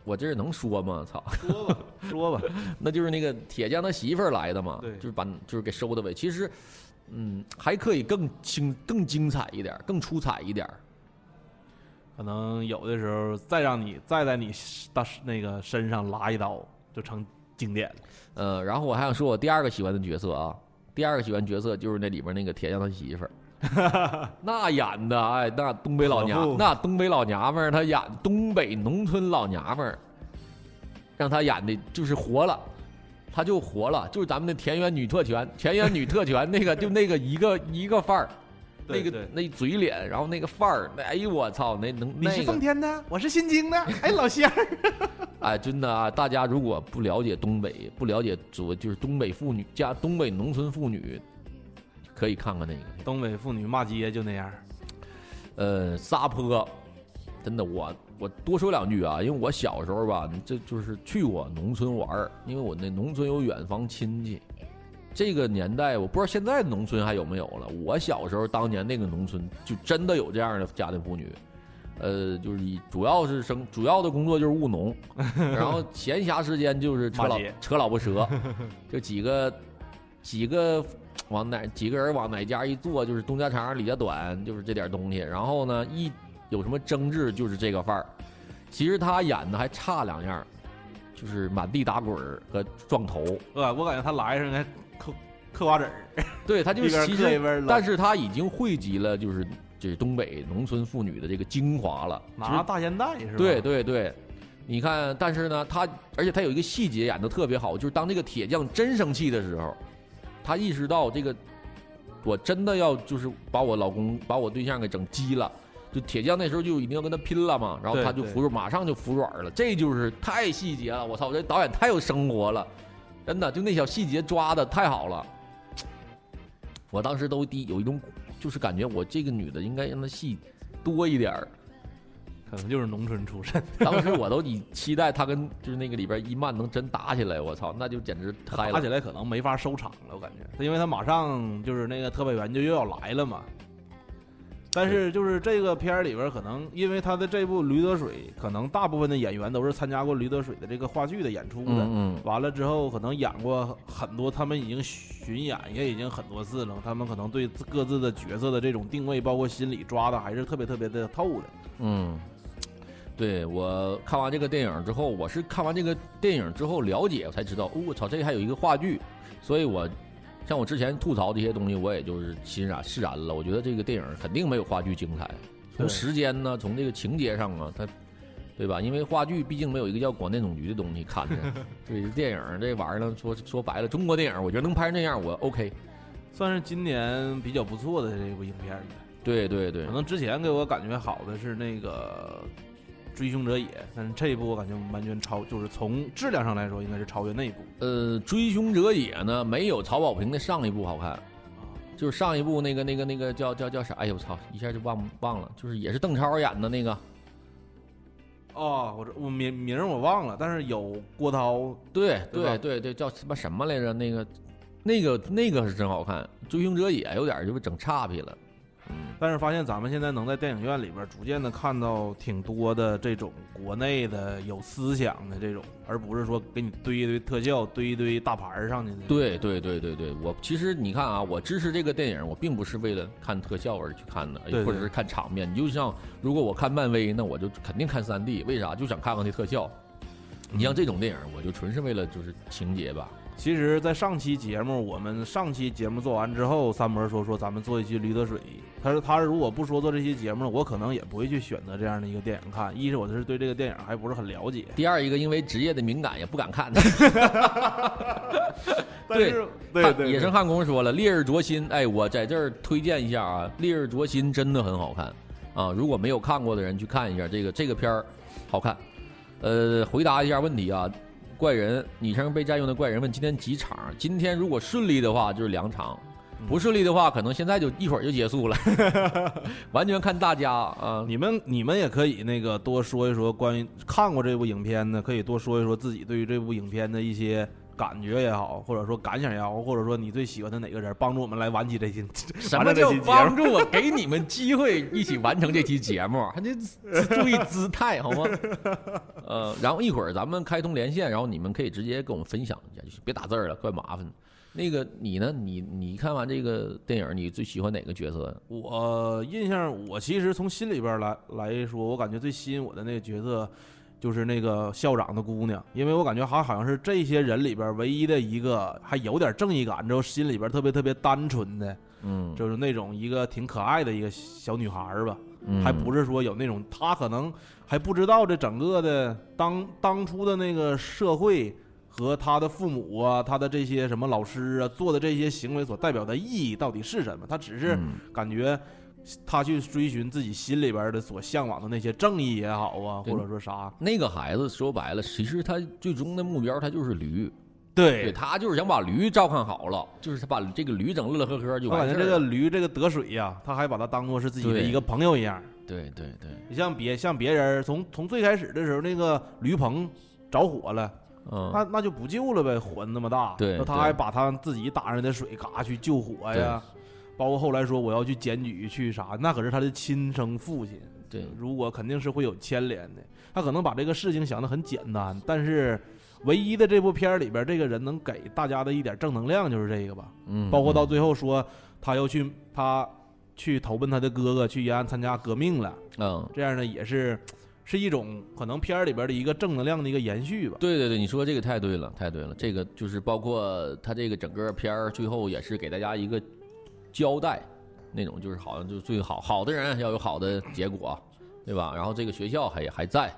[0.05, 1.07] 我这能说吗？
[1.11, 1.25] 操！
[1.41, 2.43] 说吧，说吧，
[2.79, 6.13] 那就是那个铁匠他媳妇儿来的嘛，对就是把就是给收的尾。
[6.13, 6.51] 其实，
[7.09, 10.69] 嗯，还可以更精更精彩一点，更出彩一点。
[12.19, 14.53] 可能有的时候再让你再在你
[14.93, 17.25] 大那个身上拉一刀，就成
[17.65, 17.95] 经典了。
[18.35, 20.55] 呃，然后我还想说我第二个喜欢的角色啊，
[20.95, 29.99] 第二个喜欢角色就是那里边那个铁匠他媳妇儿， 那演的哎，那东北老，娘那东北老娘们儿，她演东北农村老娘们儿，
[31.17, 32.59] 让她演的就是活了。
[33.33, 38.29] 她就活了，就是咱们的田园女特权，田园女特权那个就那个一个一个范儿，
[38.87, 43.79] 那个那嘴脸，然后那个范儿，那哎呦我操，那能你是奉天的，我是新京的。
[44.03, 44.67] 哎，老乡儿，
[45.41, 46.11] 哎，真的啊！
[46.11, 51.21] 大家如果不了解东北，不了解主就是东北妇女加东北农村妇女，
[52.15, 52.81] 可以看看那个。
[53.05, 54.51] 东北妇女骂街就那样。
[55.57, 56.69] 呃，撒泼，
[57.43, 64.43] 真的，我我多说两句啊，因为我小时候吧，这就是去过农村玩儿，因为我那农村有远房亲戚。
[65.15, 67.69] 这个年代，我不知道现在农村还有没有了。
[67.85, 71.33] 我小时候当年那个农村，就真的有这样的家庭妇女，
[72.01, 74.95] 呃，就是以主要是生主要的工作就是务农，
[75.37, 78.29] 然后闲暇时间就是扯老扯老婆舌，
[78.91, 79.55] 就几个
[80.21, 80.85] 几个
[81.29, 85.19] 往哪几个人往哪家一坐，就是东家长李家短，就是这点东西。
[85.19, 86.11] 然后呢，一
[86.51, 88.05] 有什么争执就是这个范儿。
[88.71, 90.45] 其实他演的还差两样，
[91.15, 92.17] 就是满地打滚
[92.51, 93.25] 和撞头。
[93.55, 94.65] 呃，我感觉他来时应该
[95.55, 95.93] 嗑嗑瓜子儿，
[96.47, 99.47] 对他就是其实，但是他已经汇集了就是
[99.79, 102.21] 就是东北农村妇女的这个精华了。
[102.37, 103.35] 拿大烟袋是吧？
[103.39, 104.13] 对对对，
[104.67, 109.75] 你看，但是呢，他而且他有一个细节演的特别好，就是当这个铁匠真生气的时候，
[110.43, 111.35] 他意识到这个
[112.25, 115.51] 我真的要就是把我老公把我对象给整急了。
[115.93, 122.67] 就铁匠那时候就一定要跟他拼了嘛，然后他就服软，马上就服软了，这就是太细节了，我操，这导演太有生活了，
[123.25, 125.25] 真的，就那小细节抓的太好了。
[126.95, 128.01] 我当时都第有一种
[128.39, 130.39] 就是感觉我这个女的应该让她戏
[130.85, 131.49] 多一点儿，
[132.49, 133.61] 可能就是农村出身。
[133.81, 138.75] 当时我都以期待她跟就是那个里边伊曼能真打起来，我操，那就简直嗨了。
[138.75, 143.43] 打起来可能没法收场了，我感觉，因为她马上就是那个特派员就又要来了嘛。
[144.75, 151.71] 但是就是这个片儿里边儿，可能因为他的这部《驴得水》，可能大部分的演员都是参加过《驴得水》的这个话剧的演出的。
[151.71, 156.75] 嗯完了之后，可能演过很多，他们已经巡演也已经很多次了。
[156.85, 161.45] 他们可能对各自的角色的这种定位，包括心理抓的还是特别特别的透的。
[161.79, 162.19] 嗯，
[163.17, 169.01] 对我看完这个电影之后，我是看完这个电影之后了解，我才知道，哦，我操，这还有一个话剧，
[169.41, 169.89] 所以我
[170.47, 173.35] 像我之前吐槽这些东西，我也就是欣然释然了。
[173.35, 175.31] 我觉得这个电影肯定没有话剧精彩，
[175.77, 177.87] 从时间呢，从这个情节上啊，它。
[178.57, 178.81] 对吧？
[178.81, 181.35] 因为话剧毕竟没有一个叫广电总局的东西看着，
[181.89, 185.73] 对电影这玩意儿呢，说说白了，中国电影我觉得能拍成那样，我 OK。
[186.33, 188.83] 算是今年比较不错的这部影片了。
[189.25, 192.45] 对对对可，能之前给我感觉好的是那个
[193.15, 197.57] 《追凶者也》，但是这一部我感觉完全超，就是从质量上来说，应该是超越那一部。
[197.79, 201.19] 呃，《追凶者也》呢，没有曹保平的上一部好看，
[201.97, 203.95] 就是上一部那个那个那个叫叫叫啥？
[203.95, 206.97] 哎呦我操，一下就忘忘了，就是也是邓超演的那个。
[208.55, 213.93] 哦，我这我名名我忘了，但是有郭涛，对对对对对，叫什么什么来着？
[213.93, 214.27] 那个
[214.83, 218.37] 那个那个是真好看，《追凶者也》有点就是整差皮了。
[219.15, 228.99] 嗯，但是发现咱们现在能在电影院里边逐渐的看到挺多的这种国内的有思想的这种，而不是说给你堆一堆特效、堆一堆大牌儿上去的。
[229.07, 235.51] 对对对对对，我其实你看啊，我支持这个电影，我并不是为了看特效而去看的，对对或者是看场面。
[235.51, 238.75] 你就像如果我看漫威，那我就肯定看三 D，为啥？
[238.75, 239.71] 就想看看那特效。
[240.51, 248.39] 你像这种电影，我就纯是为了就是情节吧，其实，在上期节目，我们上期节目做完之后，三博说说咱们做一期《驴得水》。
[248.85, 252.71] 他说他如果不说做这期节目，我可能也不会去选择这样的一个电影看。
[252.79, 256.71] 一是我是对这个电影还不是很了解，第二一个因为职业的敏感也不敢看。
[259.09, 265.07] 但是对汉对，野生汉工说了，《烈日灼心》，哎，我在这儿推荐一下啊，《烈日灼心》真的很好看
[265.55, 265.73] 啊！
[265.73, 268.05] 如果没有看过的人去看一下这个这个片儿，
[268.51, 268.77] 好看。
[269.41, 270.91] 呃，回答一下问题啊，
[271.39, 273.79] 怪人昵称被占用的怪人问今天几场？
[273.97, 275.99] 今天如果顺利的话就是两场，
[276.47, 278.57] 不顺利的话可能现在就一会儿就结束了，
[279.73, 281.05] 完全看大家啊。
[281.09, 292.05] 你们你们也可以那个多说一说关于看过这部影片的，可以多说一说自己对于这部影片的一些感觉也好，或者说感想也好，或者说你最喜欢的哪个人，帮助我们来完起这期
[292.39, 292.93] 什么叫。
[293.05, 293.65] 帮助我？
[293.65, 296.55] 给你们机会一起完成这期节目， 还得
[297.07, 298.25] 注意姿态好吗？
[299.27, 304.07] 呃，然后一会儿咱们开通连线，然后你们可以直接跟我们分享一下，就是别打字儿了，怪麻烦。
[304.57, 305.33] 那个你呢？
[305.33, 308.41] 你你看完这个电影，你最喜欢哪个角色？
[308.47, 313.51] 我印象，我其实从心里边来来说，我感觉最吸引我的那个角色，
[313.99, 327.33] 就是那个校长的姑娘，因为我感觉她好像是这些人里边唯一的一个还有点正义感，之后心里边特别特别单纯的，嗯，就是那种一个挺可爱的一个小女孩吧，嗯还不是说有那种她可能
[327.67, 331.53] 还不知道这整个的当当初的那个社会。
[331.97, 337.25] 和他的父母啊，他的这些什么老师啊做的这些行为所代表的意义到底是什么？
[337.29, 338.59] 他只是嗯感觉
[339.25, 347.31] 他去追寻自己心里边的所向往的那些正义也好啊，或者说啥，那个孩子说白了，其实他最终的目标他就是驴，
[347.75, 352.05] 对对，他就是想把驴照看好了，就是他把这个驴整乐乐呵呵就我感觉这。
[352.05, 355.43] 个驴这个得水呀、他还把它当做是自己的一个朋友一样。
[355.67, 359.89] 对对对，你像别像别人从从最开始的时候，那个驴棚
[360.31, 360.93] 着火了，
[361.31, 366.63] 嗯，那那就不救了呗，火那么大，那他还把他自己打上的水嘎去救火呀，
[367.17, 373.03] 包括后来说我要去检举去啥，那可是他的亲生父亲，对，如果肯定是会有牵连的。
[373.33, 375.81] 他可能把这个事情想得很简单，但是
[376.25, 380.09] 唯一的这部片儿里边，这个人能给大家的一点正能量就是这个吧。
[380.27, 381.45] 嗯，包括到嗯最后说
[381.81, 382.89] 他要去他
[383.35, 387.19] 去投奔他的哥哥，去延安参加革命了，嗯，这样呢也是
[387.65, 390.59] 是一种可能片儿里边的一个正能量的一个延续吧。
[390.61, 392.35] 对对对，你说这个太对了，太对了。
[392.35, 396.21] 这个就是包括他这个整个片儿最后也是给大家一个
[396.93, 397.43] 交代，
[397.91, 401.01] 那种就是好像就最好好的人要有好的结果，
[401.45, 401.73] 对吧？
[401.75, 403.15] 然后这个学校还还在，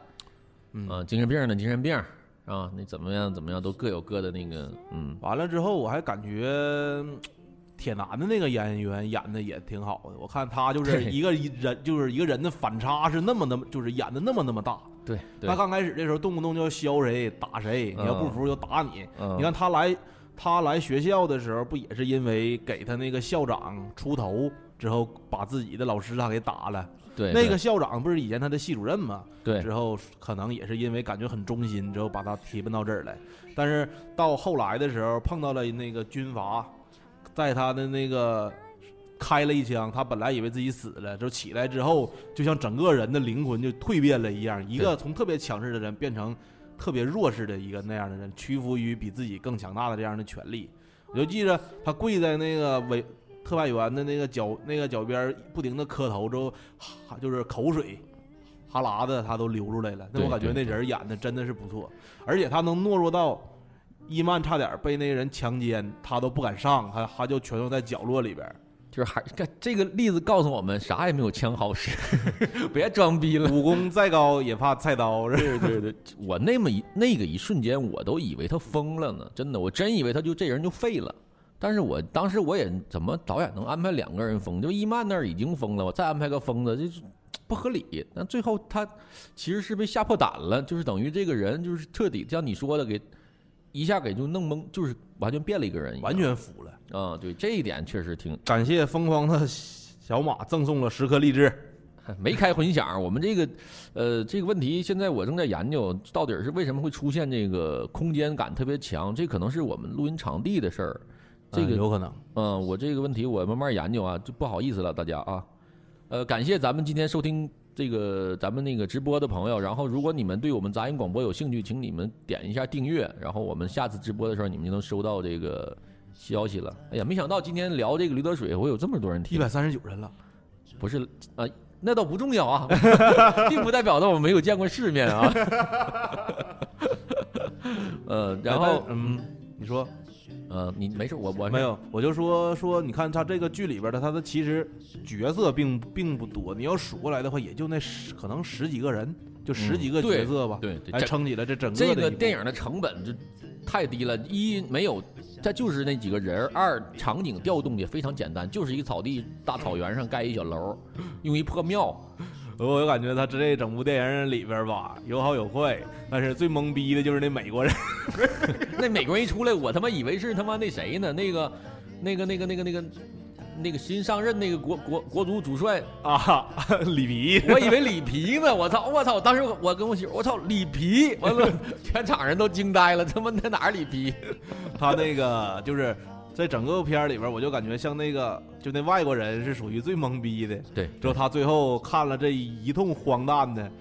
[0.73, 1.97] 嗯啊，精神病的精神病
[2.45, 7.19] 啊，那怎么样怎么样都各有各的那个，嗯，完了之后，我还感觉嗯
[7.77, 10.19] 铁男的那个演员演的也挺好的。
[10.19, 14.79] 我看他就是一个人，就是一个人的反差是那么那么，就是演的那么那么大。
[15.05, 19.07] 对对他，刚开始的时候动不动就要削谁打谁，你要不服就打你。
[19.21, 19.97] 嗯你看他来
[20.37, 26.89] 他来学校的时候，不也是因为给他那个校长出头之后，把自己的老师他给打了？
[27.15, 29.23] 对那个校长不是以前他的系主任吗？
[29.43, 33.17] 对之后可能也是因为感觉很忠心，之后把他提拔到这儿来。
[33.55, 36.67] 但是到后来的时候，碰到了那个军阀，
[37.37, 38.51] 在他的那个
[39.19, 46.35] 开了一枪，他本来以为自己死了，就起来之后，就像整个人的灵魂就蜕变了一样，一个从特别强势的人变成
[46.79, 50.71] 特别弱势的一个那样的人，屈服于比自己更强大的这样的权利。
[51.09, 53.05] 我就记着他跪在那个委
[53.45, 57.99] 特派员的那个脚那个脚边，不停的磕头之后，哈就是口水。
[58.69, 61.91] 哈喇子他都流出来了，那我感觉那人演的真的是不错，
[62.27, 63.41] 而且他能懦弱到
[64.09, 68.47] 伊曼差点被那个人强奸，他都不敢上，他他就蜷缩在角落里边。
[68.89, 71.91] 就是还这这个例子告诉我们，啥也没有枪好使，
[72.73, 73.51] 别装逼了。
[73.51, 81.15] 武功再高也怕菜刀，对对对，我那么一那个一瞬间，我都以为他疯了呢，真的，我真以为他就这人就废了。
[81.59, 84.63] 但是我当时我也怎么导演能安排两个人疯？
[84.63, 87.03] 就伊曼那儿已经疯了，我再安排个疯子，就是
[87.47, 88.07] 不合理。
[88.15, 88.89] 但最后他
[89.35, 92.99] 其实是被吓破胆了，就是等于这个人就是彻底像你说的给
[93.81, 96.99] 一下给就弄懵，就是完全变了一个人一，完全服了。
[96.99, 101.53] 啊、对这一点确实挺感谢疯狂的小马赠送了十颗荔枝。
[102.21, 103.03] 没开混响。
[103.03, 103.49] 我们这个，
[103.93, 109.13] 呃，这个问题现在我正在研究，到底是为什么会出现这个空间感特别强？
[109.13, 111.01] 这可能是我们录音场地的事儿。
[111.51, 115.45] 这个，嗯有可能，嗯，我这个问题我慢慢研究啊，就不好意思了，大家啊。
[116.09, 119.61] 呃，感谢咱们今天收听这个咱们那个直播的朋友。
[119.61, 123.09] 然后，如果你们对我们杂音广播有兴趣，请你们点一下订阅。
[123.21, 125.77] 然后，我们下次直播的时候，你们就能收到这个
[126.15, 126.75] 消息了。
[126.91, 129.41] 哎呀，没想到今天聊这个驴得水，会有这么多人听一。
[129.41, 130.11] 百三十九人了。
[130.79, 131.47] 不是啊、
[131.81, 132.67] 那倒不重要啊，
[133.49, 135.33] 并不代表着我没有见过世面啊。
[138.09, 139.21] 呃，然后嗯，你
[139.61, 139.87] 你说
[140.49, 141.79] 呃，你没事，我我没有？
[141.91, 144.69] 我就说说，你看他这个剧里边的，他的其实
[145.05, 153.13] 角色并并不多，你要数过来的话，也就那十可能十几个人，就十几个角色吧，对对，撑起了这整个这个电影的成本就
[153.67, 155.03] 太低了，一没有，
[155.43, 160.79] 他就是那几个人；二场景调动也非常简单，就是一个草地大草原上盖一小楼，
[161.23, 162.01] 用一破庙。
[162.59, 165.79] 我就感觉他这整部电影里边吧，有好有坏，
[166.11, 167.73] 但是最懵逼的就是那美国人，
[168.79, 171.13] 那美国人一出来，我他妈以为是他妈那谁呢？
[171.13, 171.53] 那个，
[172.01, 172.85] 那个，那个，那个，那个。
[173.59, 176.47] 那个新上任那个国国国足主帅，啊，
[176.85, 179.19] 里皮，我以为里皮呢，我操，我操！
[179.19, 181.51] 当时我跟我媳妇，我操，里皮，完了，
[181.83, 184.13] 全场人都惊呆了，他妈那哪儿里皮？
[184.79, 185.97] 他那个就是
[186.37, 190.55] 在整个片儿里边，我就感觉像那个就那外国人是属于最懵逼的。
[190.75, 193.73] 对，之后他最后看了这一通荒诞的，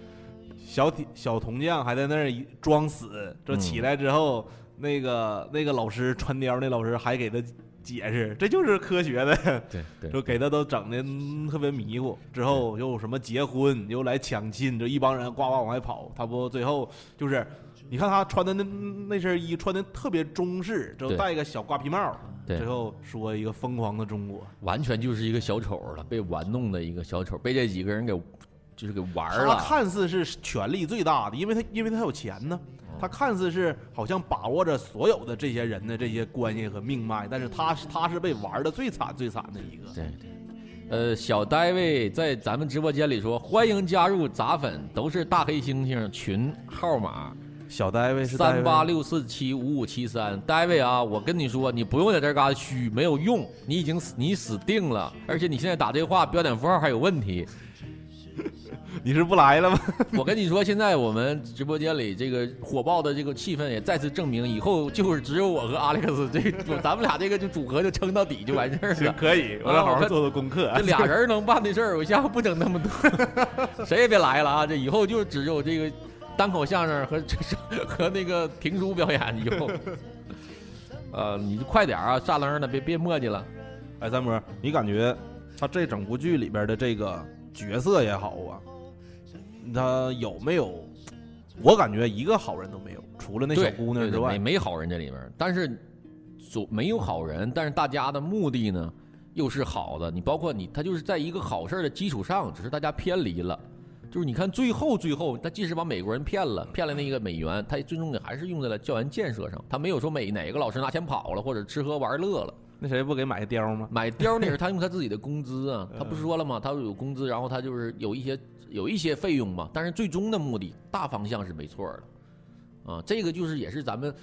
[0.66, 7.44] 小铁小铜匠还在那儿装死，这起来之后，那个那个老师穿貂那老师还给他
[7.84, 9.36] 解释，这就是科学的，
[9.70, 11.04] 对 对就给他都整的
[11.52, 12.18] 特别迷糊。
[12.32, 16.10] 之后又什么结婚，又来抢亲，就一帮人呱呱往外跑。
[16.16, 17.46] 他不最后就是，
[17.90, 24.46] 你看他穿的那那身衣穿的特别中式，之后对戴一个小瓜皮帽，对最后说一个疯狂的中国。
[24.62, 28.14] 完全就是一个小丑了，被玩弄的一个小丑，被这几个人给
[28.76, 29.64] 就是给玩了他了。
[29.64, 32.60] 看似是权力最大的，因为他因为他有钱呢，
[33.00, 39.94] 他看似是好像把握着所有的这些人的这些关系和命脉，但是他是他是被玩的最惨最惨的一个。
[39.94, 40.30] 对对，
[40.90, 47.36] 呃，小戴维在咱们直播间里说，欢迎加入杂粉，都是大黑猩猩群号码
[47.76, 50.40] 小戴维是三八六四七五五七三。
[50.48, 57.46] 戴维啊，我跟你说，你不用在这嘎达虚，没有用，你已经死你死定了，而且你现在打这话标点符号还有问题。
[59.04, 59.78] 你是不来了吗？
[60.18, 69.14] 我跟你说，现在我们直播间里这个火爆的这个气氛也再次证明，以后就是只有我和阿历克斯这个， 咱们俩这个就组合就撑到底就完事儿了。
[69.18, 70.72] 可以，我得好好做做功课。
[70.78, 74.66] 这俩人能办的事儿，我下回不整那么多，谁也别来了啊！
[74.66, 75.92] 这以后就只有这个
[76.38, 77.24] 单口相声和
[77.88, 79.70] 和那个评书表演以后。
[81.12, 83.46] 呃，你就快点啊，炸楞的，别别墨迹了。
[84.00, 85.16] 哎，三波，你感觉
[85.58, 88.60] 他这整部剧里边的这个角色也好啊，
[89.74, 90.84] 他有没有？
[91.62, 94.38] 我感觉一个好人都没有，除了那小姑娘之外。
[94.38, 95.80] 没好人这里边，但是
[96.38, 98.94] 所没有好人，但是大家的目的呢
[99.36, 100.12] 又是好的。
[100.12, 103.58] 你包括你，他就是在一个好事的基础上，只是大家偏离了。
[104.16, 109.62] 就是你看最后最后，他即使把美国人骗了，骗了那个美元，他最终也还是用在了教研建设上。
[109.70, 112.54] 他没有说每哪个老师拿钱跑了，或者吃喝玩乐了。
[112.80, 113.90] 那谁不给买个貂吗？
[113.92, 116.62] 买貂那是他用他自己的工资啊， 他不是说了吗？
[116.62, 121.86] 他有工资，然后他就是有一些有一些费用嘛，但是最终的目的大方向是没错
[122.86, 124.16] 的，啊，这个就是也是咱们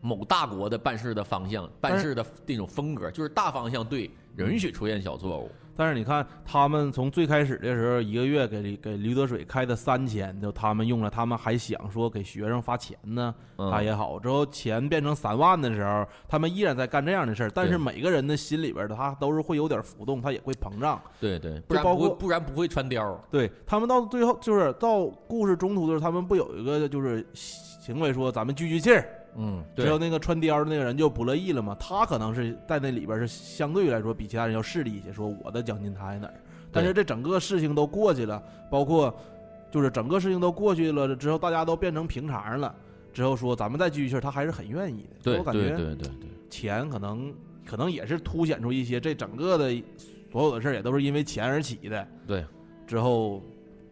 [0.00, 5.48] 某大国的办事的方向、办事的那种风格，就是大方向对，允许出现小错误。
[5.74, 14.18] 但是你看，他们从最开始的时候，一个月给给驴得水开的三千，就他们用了，他们还想说给学生发钱呢，嗯他也好。
[14.18, 17.50] 之后钱变成三万的时候，他们依然在干这样的事儿。
[17.54, 21.00] 但是每个人的心里边的他都是会有点浮动，他也会膨胀。
[21.20, 23.16] 对对，不然包括不会不然不会穿貂。
[23.30, 31.76] 对他们到最后就是到故事中途的时候，他们不有一个就是行为说咱们聚聚气儿，嗯，之后那个穿貂的那个人就不乐意了嘛。
[31.80, 36.34] 他可能是在那里边是相对来说比其他人要势利一些，说我的奖金他在哪儿。
[36.70, 39.14] 但是这整个事情都过去了，包括
[39.70, 42.74] 就是整个事情都过去了之后，大家都变成平常了。
[43.12, 45.38] 之后说咱们再聚聚气儿，他还是很愿意的。
[45.38, 47.32] 我感觉对对对，钱可能
[47.66, 49.82] 可能也是凸显出一些这整个的
[50.30, 52.08] 所有的事儿也都是因为钱而起的。
[52.26, 52.42] 对，
[52.86, 53.42] 之后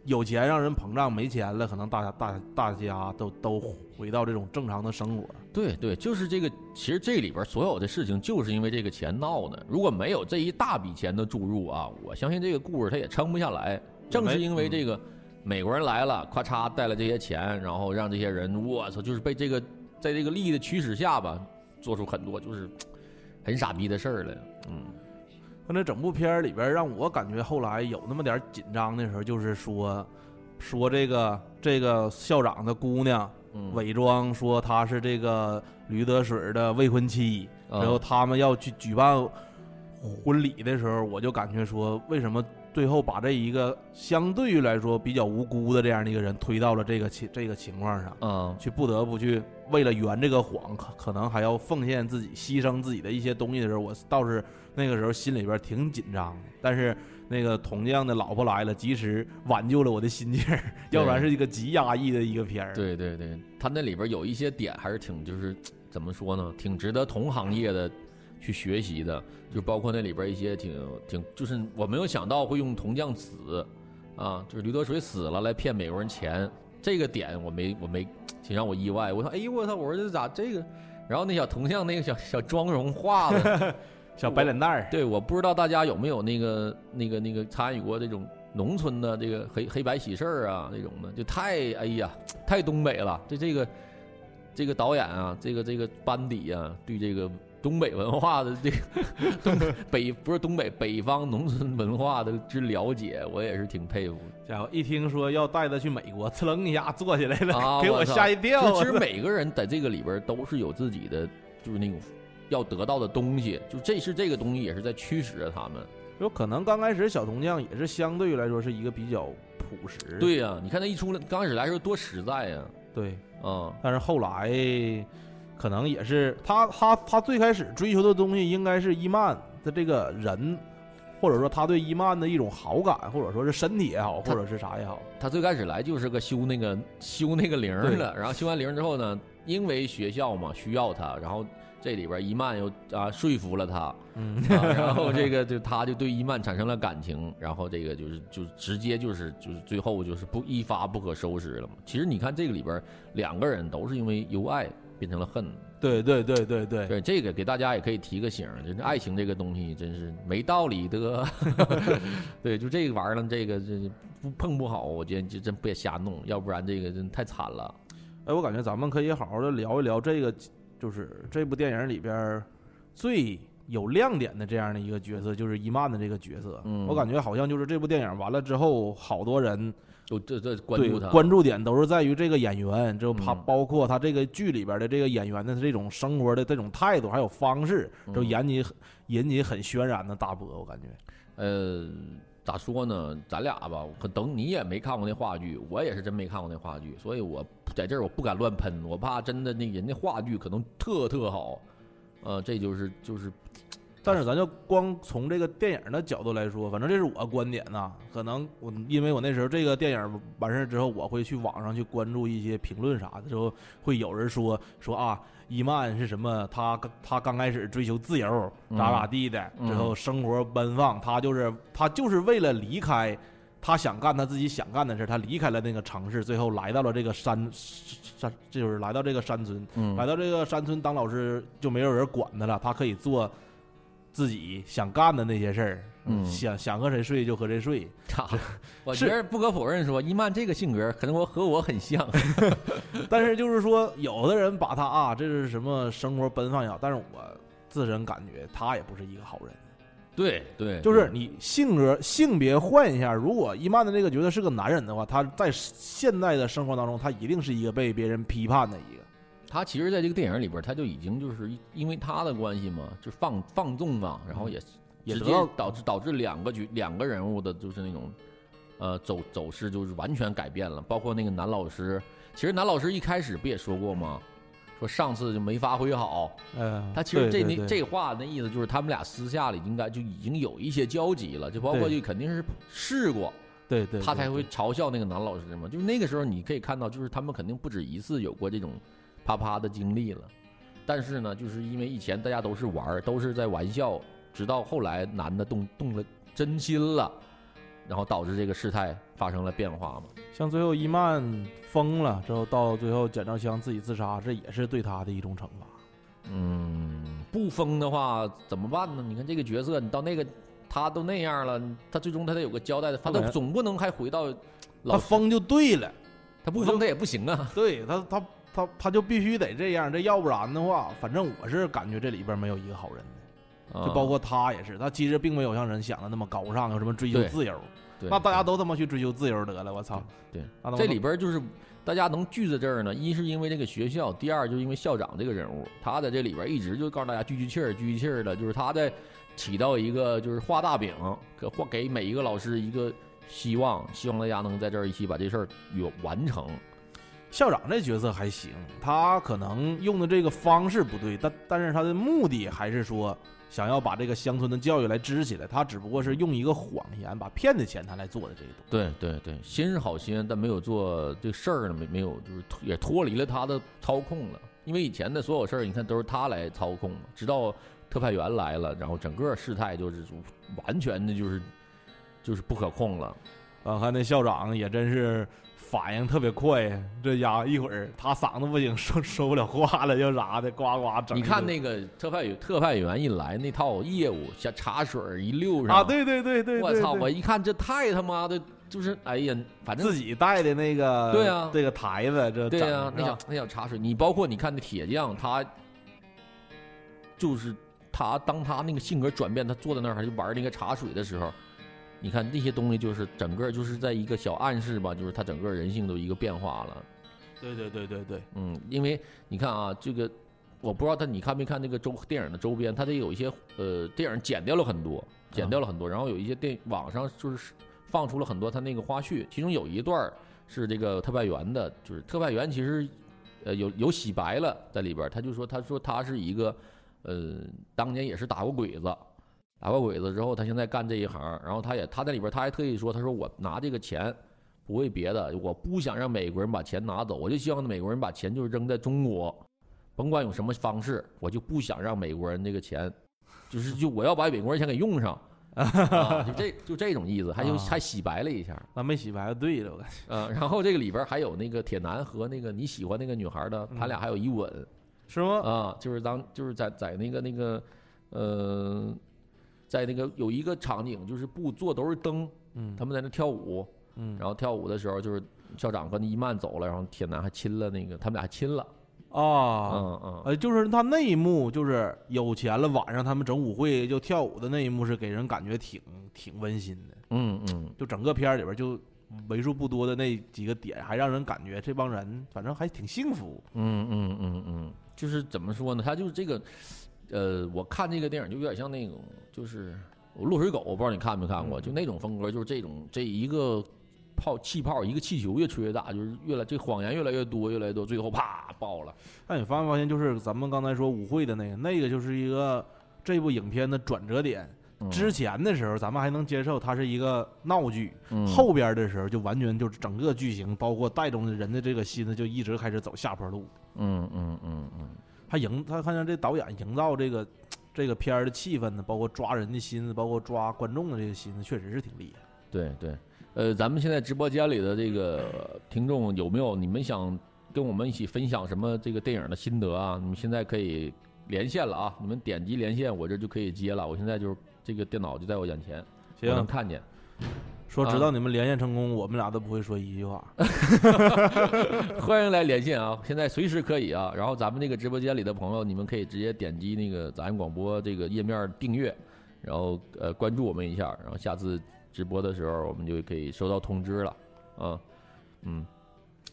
[0.04, 3.60] 有钱让人膨胀，没钱了，可能大家大大家都都
[3.96, 5.24] 回到这种正常的生活。
[5.52, 6.50] 对对，就是这个。
[6.74, 9.66] 其实这里边所有的事情，就是因为这个钱闹的。
[9.68, 13.80] 如果没有这一大笔钱的注入啊，我相信这个故事它也撑不下来。
[14.08, 14.98] 正是因为这个
[15.42, 19.60] 美国人来了，咔嚓带了这些钱，然后让这些人，我操，就是被这个
[20.00, 21.38] 在这个利益的驱使下吧，
[21.82, 22.68] 做出很多就是
[23.44, 24.38] 很傻逼的事儿来。
[24.68, 24.82] 嗯，
[25.72, 30.04] 那这整部片儿里边，让我感觉后来有那么点紧张的时候，就是说
[30.58, 33.72] 说这个这个校长的姑娘嗯。
[33.74, 39.24] 伪装说她是这个驴得水的未婚妻，啊然后他们要去举办
[40.24, 54.42] 婚礼的时候，我就感觉说，为什么最后把这一个相对于来说比较无辜的这样的一个人推到了这个情这个情况上，嗯，去不得不去为了圆这个谎，可可能还要奉献自己、牺牲自己的一些东西的时候，我倒是
[54.74, 56.42] 那个时候心里边挺紧张的。
[56.60, 56.96] 但是
[57.28, 62.74] 那个铜匠的老婆来了，及时挽救了我的心情儿，要不然是一个极压抑的一个片儿。
[62.74, 65.56] 对对对，他那里边有一些点还是挺就是
[65.90, 67.90] 怎么说呢，挺值得同行业的
[68.40, 69.22] 去学习的，
[69.54, 70.72] 就包括那里边一些挺
[71.06, 73.66] 挺就是我没有想到会用铜匠死
[74.16, 78.06] 啊，就是刘德水死了来骗美国人钱，这个点我没我没
[78.42, 79.12] 挺让我意外。
[79.12, 80.64] 我说哎呦我操，我说这咋这个？
[81.08, 83.74] 然后那小铜像那个小小妆容画的。
[84.16, 92.10] 小白脸蛋儿，对，我不知道大家有没有那个那个那个参与过这种农村的这个黑黑白喜事儿啊那种的，就太哎呀，
[92.46, 93.18] 太东北了。
[93.26, 93.66] 这这个
[94.54, 97.30] 这个导演啊，这个这个班底啊，对这个
[97.62, 98.76] 东北文化的这个
[99.44, 99.58] 东
[99.90, 104.18] 北不是东北北方农村文化的之了解，我也是挺佩服。
[104.48, 108.72] 家伙一听说要带他去美国，呲楞一下坐起来了，啊，给我吓一跳。
[108.72, 111.26] 其实每个人在这个里边都是有自己的，
[111.62, 111.98] 就是那种
[112.48, 115.82] 要得到的东西，就这是这个东西也是在驱使着他们。
[116.18, 119.24] 有可能刚开始小铜匠也是相对于来说是一个比较
[119.58, 122.62] 朴实，对呀、你看他一出来，刚开始来的时候多实在呀，
[122.94, 124.50] 对，嗯、但是后来
[125.60, 130.58] 可能也是他他他最开始追求的东西应该是伊曼的这个人，
[131.20, 141.44] 或者说他对伊曼的一种好感，或者说是身体也好，或者是啥也好，他最开始来就是个修那个修那个 铃儿的，然后修完铃儿之后呢，因为学校嘛需要他，然后
[141.78, 151.74] 这里边伊曼又啊说服了他，嗯，啊、然后这个就他就对伊曼产生了感情，然后这个就是就直接就是就是最后就是不一发不可收拾了嘛。
[151.84, 152.82] 其实你看这个里边
[153.12, 154.66] 两个人都是因为由爱
[155.00, 161.26] 变成了恨，对对对对对，对这个给大家也可以提个醒儿，就是 爱情这个东西真是没道理的。
[162.42, 163.90] 对，就这个玩意儿呢，这个这
[164.20, 167.74] 不碰不好，我觉得就真别瞎弄，要不然这个真太惨了。
[168.26, 170.34] 哎，我感觉咱们可以好好的聊一聊这个，
[170.78, 172.44] 就是这部电影里边儿
[172.94, 176.60] 最有亮点的这样的一个角色，就是伊曼的这个角色。
[176.66, 179.72] 嗯我感觉好像就是这部电影完了之后，好多人
[180.10, 188.70] 就这这关注他，关注点都是在于这个演员，就他嗯包括他这个剧里边的这个演员的这种生活的这种态度还有方式，就嗯引起
[189.06, 190.48] 引起很轩然的大波。
[190.58, 190.88] 我感觉，
[191.36, 191.88] 呃，
[192.42, 193.16] 咋说呢？
[193.28, 197.46] 咱俩吧，可等你也没看过那话剧，我也是真没看过那话剧，所以我
[197.76, 201.62] 在这儿我不敢乱喷，我怕真的那人家话剧可能特特好，
[202.24, 203.32] 呃，这就是就是
[204.02, 207.92] 但是咱就光从这个电影的角度来说，反正这是我观点呐。
[208.12, 216.48] 可能我因为我那时候这个电影完事儿之后，我会去网上去关注一些评论啥的，之后会有人说说啊，伊曼是什么？
[216.50, 223.16] 他刚他刚开始追求自由，咋咋地的，嗯之后生活奔放，他就是他就是为了离开。
[223.62, 233.30] 他想干他自己想干的事儿，他离开了那个城市，最后来到了这个山山，就是来到这个山村，嗯来到这个山村当老师就没有人管他了，他可以做
[234.12, 237.88] 自己想干的那些事儿，嗯想想和谁睡就和谁睡。
[238.08, 238.28] 操，
[238.84, 242.06] 我是觉得不可否认说，伊曼这个性格可能我和我很像，
[243.08, 247.22] 但是就是说，有的人把他啊，这是什么生活奔放也好，但是我
[247.68, 249.54] 自身感觉他也不是一个好人。
[250.16, 259.02] 对对，就是你性格性别换一下，如果伊曼的这个角色是个男人的话，他在现在的生活当中，他一定是一个被别人批判的一个。
[259.50, 264.60] 他其实在这个电影里边，他就已经就是因为他的关系嘛，就放放纵嘛，然后也
[265.04, 268.10] 也直接导致导致两个局两个人物的就是那种
[268.78, 272.00] 呃走走势就是完全改变了，包括那个男老师，
[272.34, 274.20] 其实男老师一开始不也说过吗？
[274.78, 283.30] 说上次就没发挥好，嗯，他其实这那这话那意思就是他们俩私下里应该就已经有一些交集了，就包括就肯定是试过，
[283.68, 285.68] 对对，对他才会嘲笑那个男老师嘛。
[285.68, 288.72] 就是那个时候你可以看到，就是他们肯定不止一次有过这种
[289.30, 290.22] 啪啪的经历了。
[290.86, 294.00] 但是呢，就是因为以前大家都是玩儿，都是在玩笑，
[294.32, 296.02] 直到后来男的动动了
[296.34, 297.10] 真心了，
[297.86, 300.04] 然后导致这个事态发生了变化嘛。
[300.32, 301.22] 像最后伊曼
[301.70, 305.66] 疯了之后，到最后捡着枪自己自杀，这也是对他的一种惩罚。
[306.24, 309.04] 嗯，不疯的话怎么办呢？
[309.06, 310.26] 你看这个角色，你到那个
[310.68, 314.38] 他都那样了，他最终他得有个交代的，他总不能还回到他
[314.82, 315.92] 老疯就对了，
[316.44, 317.48] 他不疯他也不行啊。
[317.54, 322.98] 对他他他他就必须得这样，这要不然的话，反正我是感觉这里边没有一个好人
[323.72, 327.54] 的，就包括他也是，他其实并没有像人想的那么高尚，有什么追求自由，
[328.00, 330.02] 对那大家都他妈去追求自由得了，我操！
[330.32, 330.42] 对，
[330.76, 331.40] 这里边就是
[331.84, 338.92] 大家能聚在这儿呢，一是因为这个学校，第二就是因为校长这个人物，他在这里边一直就告诉大家聚聚气儿、聚聚气儿的，就是他在
[339.36, 340.92] 起到一个就是画大饼，
[341.38, 342.92] 给画给每一个老师一个
[343.28, 346.48] 希望，希望大家能在这儿一起把这事儿有完成。
[347.30, 348.50] 校长这角色还行，
[348.80, 353.16] 他可能用的这个方式不对，但但是他的目的还是说
[353.48, 358.94] 想要把这个乡村的教育来支起来，他只不过是用一个谎言把骗的钱他来做的这个东西。
[359.00, 364.40] 对对对，心是好心，但没有做这事儿呢，没没有就是也脱离了他的操控了。
[364.64, 367.54] 因为以前的所有事儿，你看都是他来操控嘛，直到
[367.88, 370.04] 特派员来了，然后整个事态就是
[370.64, 371.40] 完全的就是
[372.22, 373.16] 就是不可控了。
[373.64, 375.26] 啊，看那校长也真是
[375.70, 381.16] 反应特别快呀，这家伙一会儿他嗓子不行，说说不了话了，又啥的，呱呱整。
[381.16, 386.94] 你看那个特派员特派员一来，那套业务像茶水一溜上啊，对对对对，我操！
[386.94, 395.44] 对对我一看这太他妈的，就是哎呀，反正自己带的那个，对啊这个台子，这对呀、整是吧那小那小茶水，你包括你看那铁匠，他
[397.16, 397.54] 就是
[397.92, 401.32] 他，当他那个性格转变，他坐在那儿还就玩那个茶水的时候，
[402.00, 406.84] 你看那些东西就是整个就是在一个小暗示吧，就是他整个人性都一个变化了。
[407.40, 410.10] 对对对对对，嗯，因为你看啊，这个
[410.60, 417.52] 我不知道他你看没看那个周电影的周边，他得有一些呃电影剪掉了很多，剪掉了很多，然后有一些电网上就是
[417.88, 420.12] 放出了很多他那个花絮，其中有一段
[420.46, 422.86] 是这个特派员的，就是特派员其实
[423.44, 426.54] 呃有有洗白了在里边，他就说他说他是一个
[427.02, 427.36] 呃
[427.74, 428.96] 当年也是打过鬼子。
[429.60, 434.12] 打过鬼子之后，他现在干这一行，然后他也他在里边他还特意说，他说我拿这个钱
[434.66, 439.34] 不为别的，我不想让美国人把钱拿走，我就希望美国人把钱就扔在中国，
[439.94, 442.90] 甭管用什么方式，我就不想让美国人这个钱，
[443.50, 445.20] 就是就我要把美国人钱给用上，
[445.54, 454.50] 啊、就这就这种意思，还就啊还洗白了一下，那没洗白对了，我感觉嗯，然后这个里边还有那个铁男和那个你喜欢那个女孩的，他俩还有一吻
[455.06, 455.40] 是吗？
[455.42, 457.62] 啊，就是当就是在在那个那个
[458.10, 458.94] 呃，
[459.70, 463.64] 在那个有一个场景，就是布做都是灯，嗯，他们在那跳舞，
[463.94, 465.22] 嗯，然后跳舞的时候，就是
[465.56, 468.66] 校长和那伊曼走了，然后铁男还亲了那个，他们俩还亲了。
[469.10, 475.80] 啊，嗯嗯，呃，就是他那一幕，就是有钱了，晚上他们整舞会就跳舞的那一幕，是给人感觉挺
[476.12, 476.96] 挺温馨的。
[477.10, 478.76] 嗯嗯，就整个片儿里边，就
[479.28, 483.40] 为数不多的那几个点，还让人感觉这帮人反正还挺幸福。
[483.54, 485.82] 嗯嗯嗯嗯，就是怎么说呢？
[485.82, 486.40] 他就是这个，
[487.10, 489.00] 呃，我看这个电影就有点像那种，
[489.32, 489.76] 就是
[490.14, 493.64] 落水狗，我不知道你看没看过，就那种风格，就是这种这一个
[494.16, 498.94] 泡气泡，一个气球越吹越大，就是越来这谎言越来越多，越来越多，最后啪爆了。
[499.26, 502.64] 但你发没发现，就是咱们刚才说舞会的那个，那个就是一个
[503.02, 504.42] 这部影片的转折点。
[504.42, 513.44] 嗯之前的时候，咱们还能接受它是一个闹剧，嗯后边的时候就完全就是整个剧情，包括带动的人的这个心思，就一直开始走下坡路。
[513.74, 514.88] 嗯嗯嗯嗯
[515.30, 517.26] 他营，他看见这导演营造这个
[517.72, 522.20] 这个片儿的气氛呢，包括抓人的心思，包括抓观众的这个心思，确实是挺厉害。
[522.50, 522.96] 对对，
[523.34, 527.16] 呃，咱们现在直播间里的这个听众有没有你们想
[527.52, 529.98] 跟我们一起分享什么这个电影的心得啊？
[530.02, 530.92] 你们现在可以
[531.28, 531.94] 连线了啊！
[532.00, 533.86] 你们点击连线，我这就可以接了。
[533.86, 535.78] 我现在就是这个电脑就在我眼前，
[536.22, 536.82] 我能，看见。
[537.70, 540.24] 说啊直到你们连线成功，我们俩都不会说一句话。
[542.02, 542.98] 欢迎来连线啊！
[543.04, 544.12] 现在随时可以啊。
[544.16, 548.92] 然后咱们这个直播间里的朋友，你们可以直接点击那个咱广播这个页面订阅，
[549.40, 551.62] 然后呃关注我们一下，然后下次
[551.92, 554.16] 直播的时候我们就可以收到通知了。
[554.58, 554.80] 啊，
[555.42, 555.64] 嗯，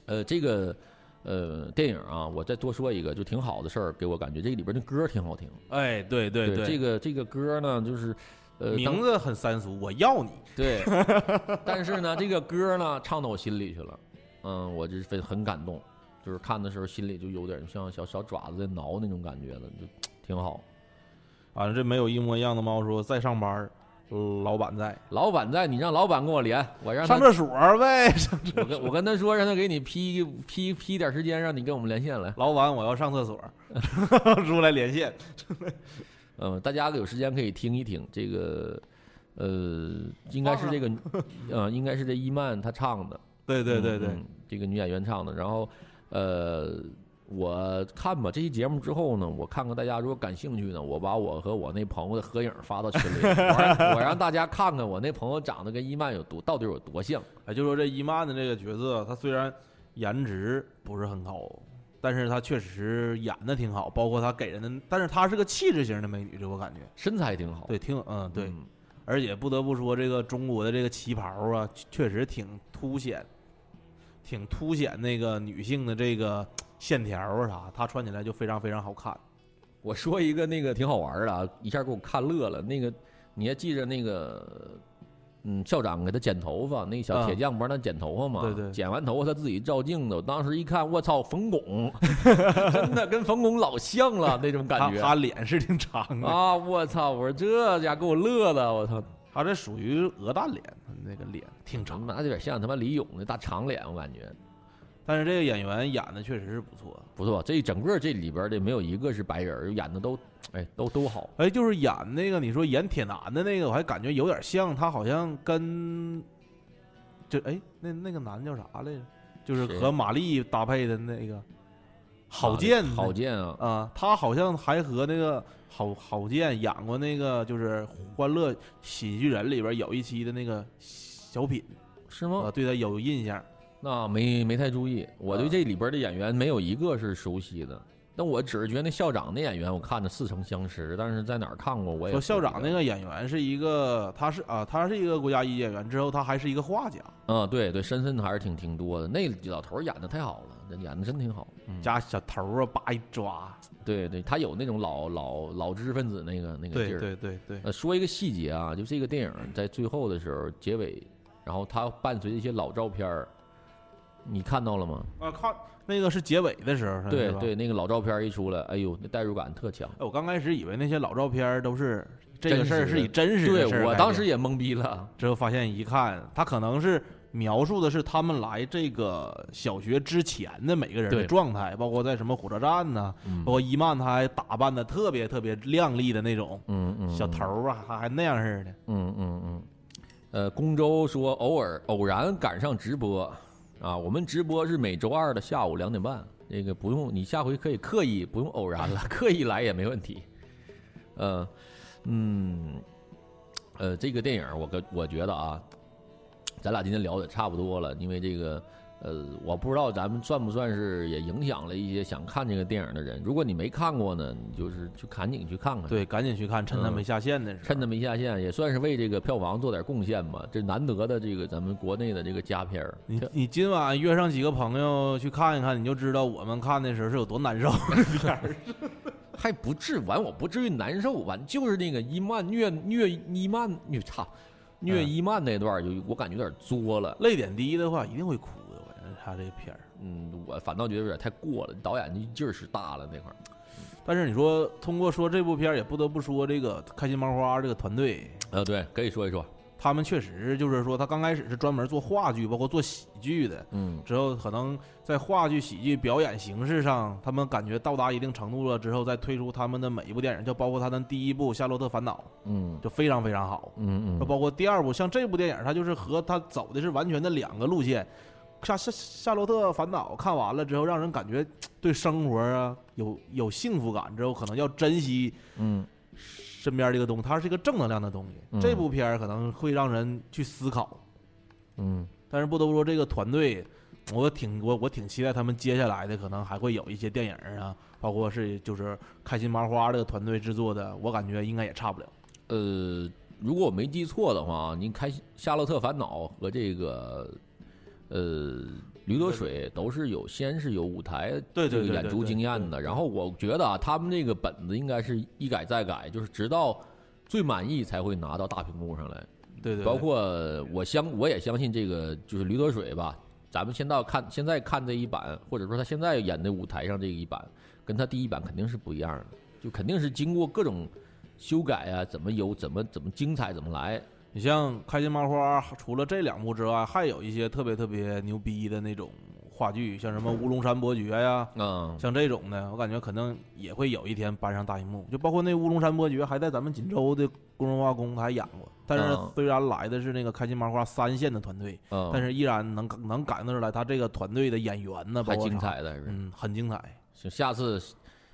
[0.08, 0.76] 呃，这个
[1.22, 5.48] 呃电影啊，我再多说一个，就挺好的事儿，给我感觉这个里边的歌挺好听。
[5.70, 8.16] 哎，对对对这个这个歌呢，就是
[8.60, 10.32] 呃名字很三俗，我要你。
[10.56, 10.84] 对，
[11.64, 14.00] 但是呢，这个歌呢唱到我心里去了，
[14.44, 15.82] 嗯，我就是很很感动，
[16.26, 19.86] 就是看的时候心里就有点像小小爪子在挠那种感觉了，就
[20.26, 20.60] 挺好。
[21.54, 23.70] 啊，这没有一模一样的猫说在上班
[24.44, 27.48] 老板在老板在，你让老板跟我连，我让他，上厕所
[27.78, 28.10] 呗。
[28.12, 32.34] 上我跟我跟他说，让他给你批批批点时间，让你跟我们连线来。
[32.38, 33.40] 老板，我要上厕所，
[34.48, 35.14] 出来连线。
[36.38, 38.82] 嗯，大家有时间可以听一听这个，
[39.36, 39.92] 呃，
[40.32, 40.92] 应该是这个，
[41.50, 43.20] 呃，应该是这伊曼她唱的。
[43.46, 45.34] 对对对对嗯，这个女演员唱的。
[45.34, 45.68] 然后，
[46.10, 46.76] 呃，
[47.28, 57.22] 我看吧这期节目之后呢，我看看大家如果感兴趣呢，我把我和我那朋友的合影发到群里， 我让我让大家看看我那朋友长得跟伊曼有多到底有多像。
[57.46, 59.52] 哎，就说这伊曼的这个角色，她虽然
[59.96, 61.50] 颜值不是很高，
[62.00, 66.82] 但是她确实演的挺好，包括她给人的，但是她是个气质型的美女，这我感觉。
[66.96, 68.66] 身材挺好，对，挺嗯对，嗯
[69.06, 71.24] 而且不得不说，这个中国的这个旗袍
[71.56, 73.26] 啊，确实挺凸显，
[74.24, 79.18] 挺凸显那个女性的这个线条啊啥，她穿起来就非常非常好看。
[79.82, 82.62] 我说一个那个挺好玩的啊，一下给我看乐了。
[82.62, 82.94] 那个
[83.34, 84.78] 你还记着那个
[85.50, 88.42] 嗯，校长给他剪头发，那小铁匠不让他剪头发吗？
[88.42, 91.90] 对对剪完头发他自己照镜子，我当时一看，我操，冯巩，
[92.74, 96.54] 真的跟冯巩老像了那种感觉他他脸是挺长的，啊！
[96.54, 99.02] 我操，我说这家给我乐的，我操，
[99.34, 100.62] 他这属于鹅蛋脸，
[101.02, 102.02] 那个脸挺他长。
[102.02, 104.30] 妈有点像他妈李咏那大长脸，我感觉
[105.06, 107.02] 但是这个演员演的确实是不错。
[107.16, 107.42] 不错。
[107.42, 110.20] 这整个这里边的没有一个是白人，演的都
[110.54, 111.30] 哎都都好。
[111.38, 116.24] 哎，就是演那个你说演铁男的那个，我还感觉有点像，他好像跟
[117.30, 119.02] 就哎那那个男叫啥来着？
[119.46, 121.42] 就是和马丽搭配的那个
[122.28, 127.82] 郝建郝建啊，啊，他好像还和那个郝郝建演过那个就是
[128.16, 131.64] 《欢乐喜剧人》里边有一期的那个小品，
[132.10, 132.52] 是吗啊，？
[132.52, 133.42] 对他有印象。
[133.80, 137.82] 那没没太注意，我对啊这里边的演员没有一个是熟悉的。
[138.18, 149.08] 但我只是觉得那校长那演员我看着似曾相识，但是在哪儿看过我也说校长那个演员是一个，他是啊，他是一个国家一级演员，之后他还是一个画家，嗯，对对，身份还是挺挺多的。
[149.08, 151.48] 那老头儿演的太好了，这演的真挺好。
[151.68, 153.56] 嗯，加小头儿啊，叭一抓，
[153.86, 157.00] 对对，他有那种老老老知识分子那个那个劲儿。
[157.00, 161.06] 对对对，呃，说一个细节啊，就这个电影在最后的时候结尾，
[161.46, 163.28] 然后他伴随一些老照片儿，
[164.30, 165.04] 你看到了吗？
[165.20, 165.54] 啊，看
[165.86, 167.10] 那个是结尾的时候。
[167.10, 169.90] 对对，那个老照片一出来，哎呦，那代入感特强。
[170.00, 172.06] 哎，我刚开始以为那些老照片都是
[172.40, 175.08] 这个事儿是以真实的事对我当时也懵逼了。
[175.18, 177.02] 之后发现一看，他可能是
[177.32, 188.72] 描述的是他们来这个小学之前的每个人的状态，包括在什么火车站呢，嗯包括伊曼他还打扮的特别特别靓丽的那种嗯嗯，小头儿啊，他还那样似的。
[188.88, 189.64] 嗯嗯嗯，
[190.32, 193.32] 呃，公州说偶尔偶然赶上直播，
[193.80, 200.24] 啊，我们直播是每周二的下午两点半，那个不用你下回可以刻意不用偶然了， 刻意来也没问题。
[201.16, 201.48] 呃，
[202.04, 202.82] 嗯，
[203.78, 205.62] 呃，这个电影我跟我觉得啊，
[206.62, 208.64] 咱俩今天聊的差不多了，因为这个。
[209.00, 213.22] 呃，我不知道咱们算不算是也影响了一些想看这个电影的人。
[213.24, 215.88] 如果你没看过呢，你就是去赶紧去看看。
[215.88, 217.64] 对，赶紧去看，趁他嗯没下线的时候。
[217.64, 220.44] 趁它没下线，也算是为这个票房做点贡献吧。
[220.52, 227.70] 这难得的这个咱们国内的这个佳片儿，你你今晚约上几个朋友去看一看，你就知道我们看的时候是有多难受。
[229.38, 234.28] 还不至完，我不至于难受完，就是那个伊曼虐虐伊曼虐差
[234.80, 237.16] 虐嗯伊曼那段，就我感觉有点作了。
[237.20, 238.48] 泪点低的话，一定会哭
[239.28, 239.80] 他这片儿。
[240.00, 243.36] 嗯，我反倒觉得有点太过了，导演这劲儿是大了那块儿。
[244.06, 249.46] 但是你说通过说这部片儿，也不得不说这个开心麻花这个团队，呃，对，可以说一说。
[249.80, 253.64] 他们确实就是说，他刚开始是专门做话剧，包括做喜剧的。
[253.72, 263.72] 嗯之后可能在话剧、喜剧表演形式上，他们感觉到达一定程度了之后，再推出他们的每一部电影，就包括他的第一部《夏洛特烦恼嗯》，就非常非常好。
[263.76, 268.08] 嗯嗯，包括第二部，像这部电影，它就是和他走的是完全的两个路线。
[268.64, 271.46] 夏夏夏洛特烦恼看完了之后，让人感觉
[271.80, 275.86] 对生活啊有有幸福感，之后可能要珍惜嗯
[276.16, 278.34] 身边这个东西，它是一个正能量的东西。
[278.52, 281.00] 嗯这部片儿可能会让人去思考，
[281.78, 283.66] 嗯但是不得不说，这个团队，
[284.14, 292.08] 我挺我我挺期待他们接下来的可能还会有一些电影啊，包括是就是开心麻花这个团队制作的，我感觉应该也差不了。
[292.48, 297.30] 呃，如果我没记错的话，您开《夏洛特烦恼》和这个
[298.10, 298.20] 呃
[299.06, 306.82] 《驴得水》都是有先是有舞台对对这个演出经验的，然后我觉得啊，他们那个本子应该是一改再改，就是直到
[307.26, 309.26] 最满意才会拿到大屏幕上来。
[309.62, 310.18] 对对，包括
[310.72, 313.18] 我相我也相信这个就是驴得水吧，
[313.50, 317.44] 咱们现在看现在看这一版，或者说他现在演的舞台上这一版，
[317.84, 319.26] 跟他第一版肯定是不一样的，
[319.62, 320.88] 就肯定是经过各种
[321.38, 324.02] 修改啊，怎么有怎么怎么精彩怎么来。
[324.32, 329.12] 你像开心麻花，除了这两部之外，还有一些特别特别牛逼的那种
[329.50, 335.08] 话剧，像什么《乌龙山伯爵》呀，嗯，像这种的，我感觉可能也会有一天搬上大荧幕。
[335.12, 338.72] 就包括那《乌龙山伯爵》，还在咱们锦州的工人化工他还演过。
[338.86, 346.06] 但是嗯虽然来的是那个开心麻花三线的团队，嗯，但是依然能能感觉出来他这个团队的演员呢，包还精括啥，彩的是。
[346.08, 346.80] 嗯，很精彩。
[347.14, 347.82] 行，下次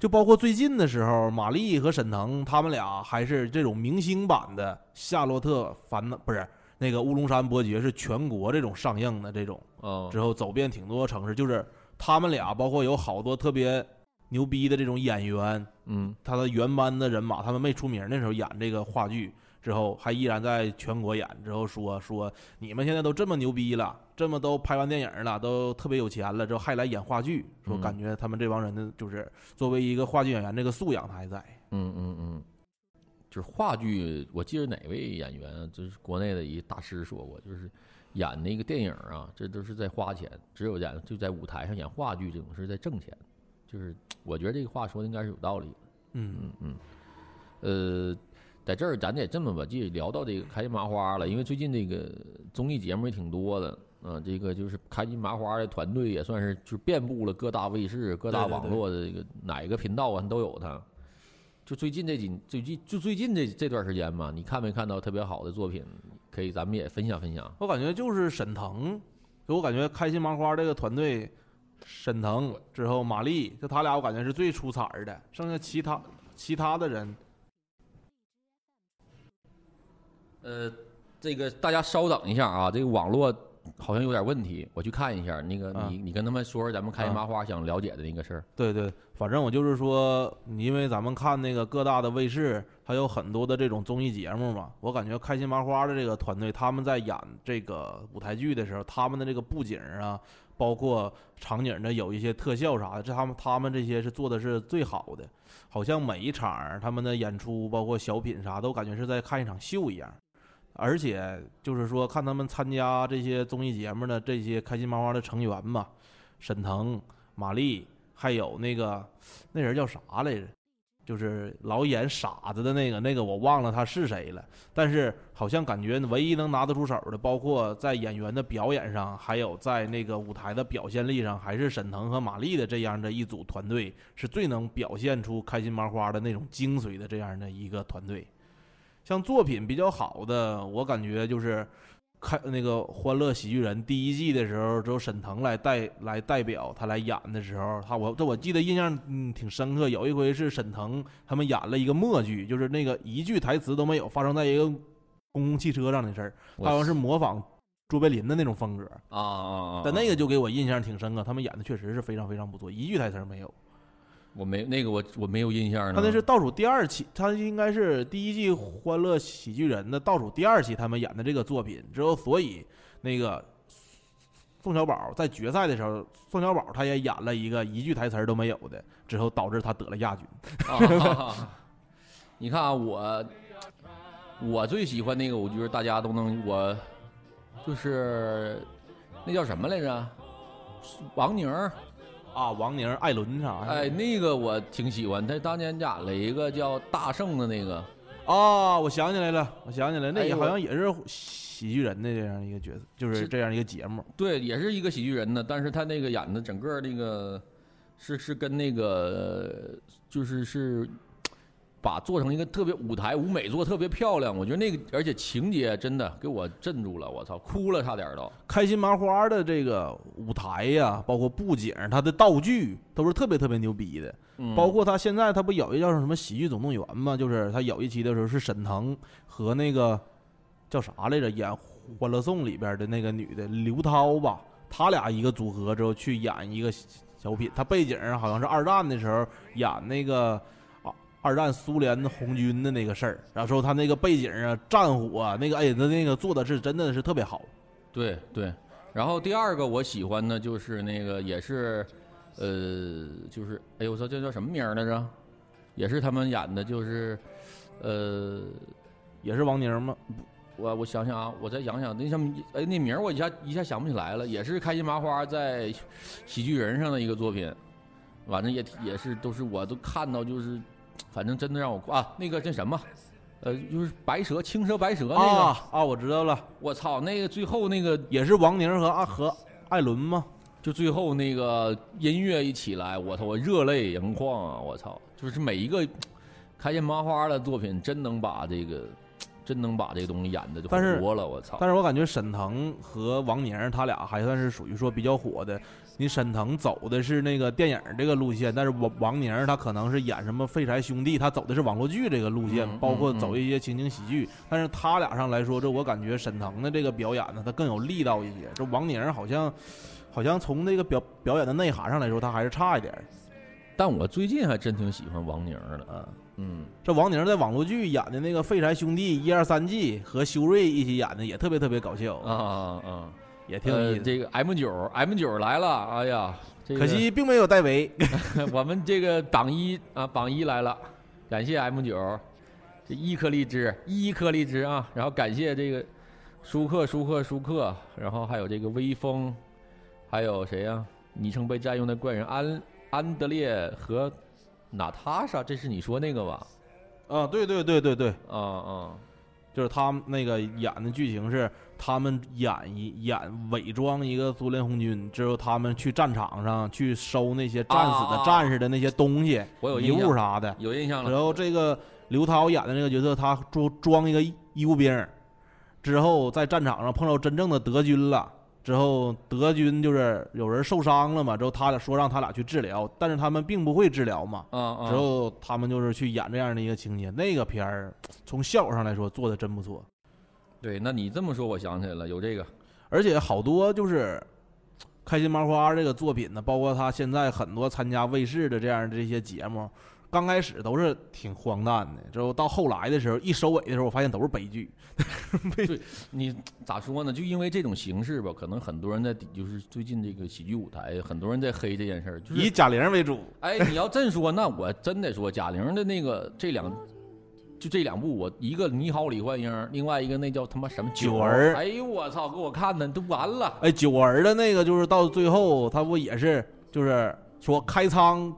[0.03, 6.45] 就包括最近的时候，马丽和沈腾他们俩还是这种明星版的《夏洛特烦恼》，不是
[6.77, 11.65] 那个《乌龙山伯爵》是全国这种上映的这种，嗯之后走遍挺多城市，就是
[11.97, 13.81] 他们俩，包括有好多特别
[14.27, 19.33] 牛逼的这种演员，嗯他的原班的人马，他们没出名的时候演这个话剧。
[19.61, 22.29] 之后还依然在全国演，之后说说
[22.59, 31.43] 你们现在都这么牛逼了，这么都拍完电影了，都特别有钱了，之后还来演话剧，说嗯感觉他们这帮人的，就是作为一个话剧演员，这个素养他还在。
[31.71, 32.43] 嗯嗯嗯，
[33.29, 37.69] 就是话剧，我记得哪位演员啊，就是国内的一大师说过，就是
[38.13, 43.17] 演那个电影啊，这都是在花钱，只有演就在舞台上演话剧这种是在挣钱。
[43.65, 45.75] 就是我觉得这个话说的应该是有道理的。
[46.11, 46.75] 嗯嗯嗯，
[48.11, 48.17] 呃，
[48.63, 52.11] 在这儿咱得这么吧，就聊到这个开心麻花了，因为最近这个
[52.53, 60.81] 综艺节目也挺多的，啊，这个就是开心麻花的团队也算是就遍布了各大卫视、各大网络的这个哪一个频道啊都有它。
[61.65, 65.85] 就最近这几最近就最近这这段时间嘛，你看没看到特别好的作品？
[66.29, 67.49] 可以咱们也分享分享。
[67.59, 68.99] 我感觉就是沈腾，
[69.47, 71.31] 就我感觉开心麻花这个团队，
[71.85, 76.01] 沈腾之后马丽，就他俩我感觉是最出彩的，剩下其他
[76.35, 77.15] 其他的人，
[80.41, 80.73] 呃，
[81.21, 83.31] 这个大家稍等一下啊，这个网络
[83.77, 85.41] 好像有点问题，我去看一下。
[85.41, 88.43] 那个啊你你跟他们说说咱们开心啊麻花想了解的那个事儿。
[88.55, 100.19] 对对，反正我就是说，因为咱们看那个各大的卫视，它有很多的这种综艺节目嘛，我感觉开心麻花的这个团队，他们在演这个舞台剧的时候，他们的这个布景啊，
[100.57, 105.23] 包括场景的有一些特效啥的，这他们他们这些是做的是最好的，
[105.69, 110.13] 好像每一场他们的演出，包括小品啥，都感觉是在看一场秀一样。
[110.73, 115.87] 而且就是说，看他们参加这些综艺节目的这些开心麻花的成员嘛，
[116.39, 117.01] 沈腾、
[117.35, 119.07] 马丽，还有那个
[119.51, 120.47] 那人叫啥来着？
[121.05, 124.41] 就是老演傻子的那个，那个我忘了他是谁了。
[124.73, 138.25] 但是好像感觉唯一能拿得出手的，包括在演员的表演上，还有在那个舞台的表现力上，还是沈腾和马丽的这样的一组团队，是最能表现出开心麻花的那种精髓的这样的一个团队。
[139.03, 141.67] 像作品比较好的，我感觉就是
[142.19, 149.89] 看那个《欢乐喜剧人》第一季的时候，只有沈腾来代来代表他来演的时候，他我这我记得印象嗯挺深刻。
[149.89, 154.63] 有一回是沈腾他们演了一个默剧，就是那个一句台词都没有，发生在一个
[155.33, 157.43] 公共汽车上的事儿，他好像是模仿
[157.89, 158.85] 卓别林的那种风格。
[159.09, 159.81] 啊啊啊！
[159.83, 163.53] 但那个就给我印象挺深刻，他们演的确实是非常非常不错，一句台词没有。
[164.35, 165.93] 我没那个我我没有印象呢。
[165.93, 172.65] 他那是倒数第二期，他应该是第一季《欢乐喜剧人》的倒数第二期，他们演的这个作品之后，所以
[173.01, 173.43] 那个
[174.63, 180.25] 宋小宝在决赛的时候，宋小宝他也演了一个一句台词都没有的，之后导致他得了亚军。
[180.67, 181.47] 啊，
[182.39, 183.25] 你看啊，我
[184.41, 186.75] 我最喜欢那个，我觉得大家都能，我
[187.67, 188.61] 就是
[189.25, 190.07] 那叫什么来着？
[191.15, 191.71] 王宁儿，
[192.33, 193.67] 啊，王宁、艾伦啥的。
[193.67, 197.83] 哎，那个我挺喜欢，他当年演了一个叫大圣的那个，
[198.25, 204.03] 啊，我想起来了，我想起来，那也好像也是喜剧人的这样一个角色，就是是这样一个节目。
[204.17, 207.41] 对，也是一个喜剧人呢，但是他那个演的整个那个
[207.97, 209.77] 是是跟那个
[210.09, 210.89] 就是是
[211.83, 218.31] 把做成一个特别舞台舞美做特别漂亮，我觉得那个而且情节真的给我镇住了，我操，哭了差点儿都。
[218.47, 224.15] 开心麻花的这个舞台呀，包括布景，它的道具都是特别特别牛逼的。
[224.37, 227.17] 嗯包括他现在他不有一叫什么《喜剧总动员》吗？
[227.17, 229.99] 就是他有一期的时候是沈腾和那个
[230.69, 231.51] 叫啥来着，演
[231.99, 236.71] 《欢乐颂》里边的那个女的刘涛吧，他俩一个组合之后去演一个
[237.17, 240.41] 小品，他背景好像是二战的时候演那个。
[241.23, 247.41] 啊二战苏联红军的那个事儿，然后说他那个背景啊、战火啊，那个哎，他那个做的是真的是特别好。
[247.93, 248.53] 对对，
[248.91, 251.85] 然后第二个我喜欢的就是那个也是，
[252.37, 255.03] 呃，就是哎呦我操，这叫什么名儿来着？
[255.75, 257.17] 也是他们演的，就是，
[257.81, 258.41] 呃，
[259.21, 259.95] 也是王宁吗？
[260.57, 265.73] 我我想想啊，我再想想，那什么，哎，那名儿我一下一下想不起来了，也是开心麻花在
[266.27, 267.51] 喜剧人上的一个作品，
[268.27, 270.61] 反正也也是都是我都看到就是，
[271.11, 272.79] 反正真的让我啊，那个叫什么，
[273.41, 279.35] 呃，就是白蛇青蛇白蛇那个，啊啊，我知道了，我操，那个最后那个也是王宁和阿和
[279.69, 280.25] 艾伦吗？
[280.61, 284.59] 就最后那个音乐一起来，我操，我热泪盈眶啊！
[284.59, 285.85] 我操，就是每一个
[286.57, 288.85] 开心麻花的作品，真能把这个，
[289.43, 291.57] 真能把这个东西演的就活了，我操！
[291.59, 295.59] 但是我感觉沈腾和王宁他俩还算是属于说比较火的。
[295.97, 304.27] 你沈腾走的是那个电影这个路线，但是王王宁他可能是演什么《废柴兄弟》，他走的是网络剧这个路线，嗯包括嗯走一些情景喜剧。
[304.49, 308.49] 但是他俩上来说，这我感觉沈腾的这个表演呢，他更有力道一些。
[308.55, 309.53] 这王宁好像
[310.11, 313.03] 好像从那个表表演的内涵上来说，他还是差一点儿。
[313.75, 316.05] 但我最近还真挺喜欢王宁的，嗯，
[316.37, 323.09] 嗯，这王宁在网络剧演的那个《废柴兄弟》一二三季和修睿一起演的也特别特别搞笑，啊啊啊，
[323.47, 323.97] 也挺有意思。
[323.97, 326.33] 呃这个 M 九 M 九来了，哎呀，
[326.65, 327.89] 这个可惜并没有戴维。
[328.51, 330.77] 我们这个榜一啊，榜一来了，
[331.29, 332.19] 感谢 M 九。
[332.85, 334.85] 这一颗荔枝，一颗荔枝啊！
[334.93, 335.81] 然后感谢这个
[336.43, 339.33] 舒克、舒克、舒克，然后还有这个微风，
[340.09, 344.11] 还有谁呀、昵称被占用的怪人安安德烈和
[344.69, 346.47] 娜塔莎，这是你说那个吧？
[347.07, 348.91] 啊，对对对对对，啊啊，
[349.53, 351.49] 就是他们那个演的剧情是，
[351.85, 353.19] 他们演一演
[353.51, 360.55] 伪装一个苏联红军，之后他们去战场上去收那些战死的啊战士的那些东西、遗我有印象物啥的。
[360.59, 361.11] 有印象了。
[361.11, 361.77] 然后这个
[362.07, 365.05] 刘涛演的那个角色，他装装一个医医务兵，
[365.81, 368.31] 之后在战场上碰到真正的德军了。
[368.63, 374.45] 之后德军就是有人受伤了嘛，之后他俩说让他俩去治疗，但是他们并不会治疗嘛，
[374.87, 377.93] 之后他们就是去演这样的一个情节，那个片儿
[378.25, 379.83] 从效果上来说做的真不错，
[380.63, 382.47] 对，那你这么说，我想起来了，有这个，
[382.87, 384.23] 而且好多就是
[385.03, 389.69] 开心麻花这个作品呢，包括他现在很多参加卫视的这样的这些节目，
[390.09, 394.71] 刚开始都是挺荒诞的，之后到后来的时候，一收尾的时候，我发现都是悲剧。
[395.57, 396.33] 对你
[396.63, 397.11] 咋说呢？
[397.11, 406.71] 就因为这种形式吧，可能很多人在底，就是最近这个喜剧舞台，很多人在黑这件事儿，就是以贾玲为主，哎，你要真说，那我真得说贾玲的那个这两，
[407.63, 411.55] 就这两部，我一个《你好，李焕英》，另外一个那叫他妈什么九儿儿。
[411.55, 413.57] 哎呦我操，给我看的都完了。
[413.61, 418.35] 哎，九儿的那个就是到最后，他不也是就是说开仓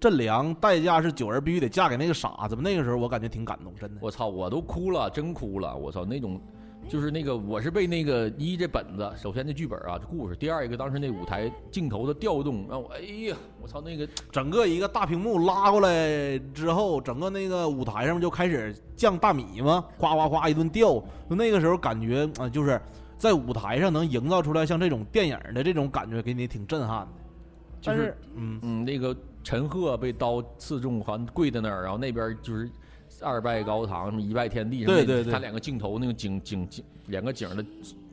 [0.00, 2.62] 赈粮，代价是九儿必须得嫁给那个傻子吗？
[2.64, 4.00] 那个时候我感觉挺感动，真的。
[4.00, 5.76] 我操，我都哭了，真哭了。
[5.76, 6.40] 我操，那种
[6.88, 21.02] 就是那个，我是被那个一这本子，首先这剧本啊，这故事，第二一个当时那舞台镜头的调动，让我哎呀，我操，那个整个一个大屏幕拉过来之后，整个那个舞台上面就开始降大米嘛，哗哗哗一顿掉。
[21.30, 22.80] 就那个时候感觉啊、就是
[23.16, 27.08] 在舞台上能营造出来像这种电影的这种感觉，给你挺震撼的。
[27.84, 32.68] 但就是是，嗯，嗯，那个陈赫被刀刺中，好像跪在那儿，然后那边就是
[33.22, 37.64] 二拜高堂，什么一拜天地，那对对对他两个镜头那个景景景两个景的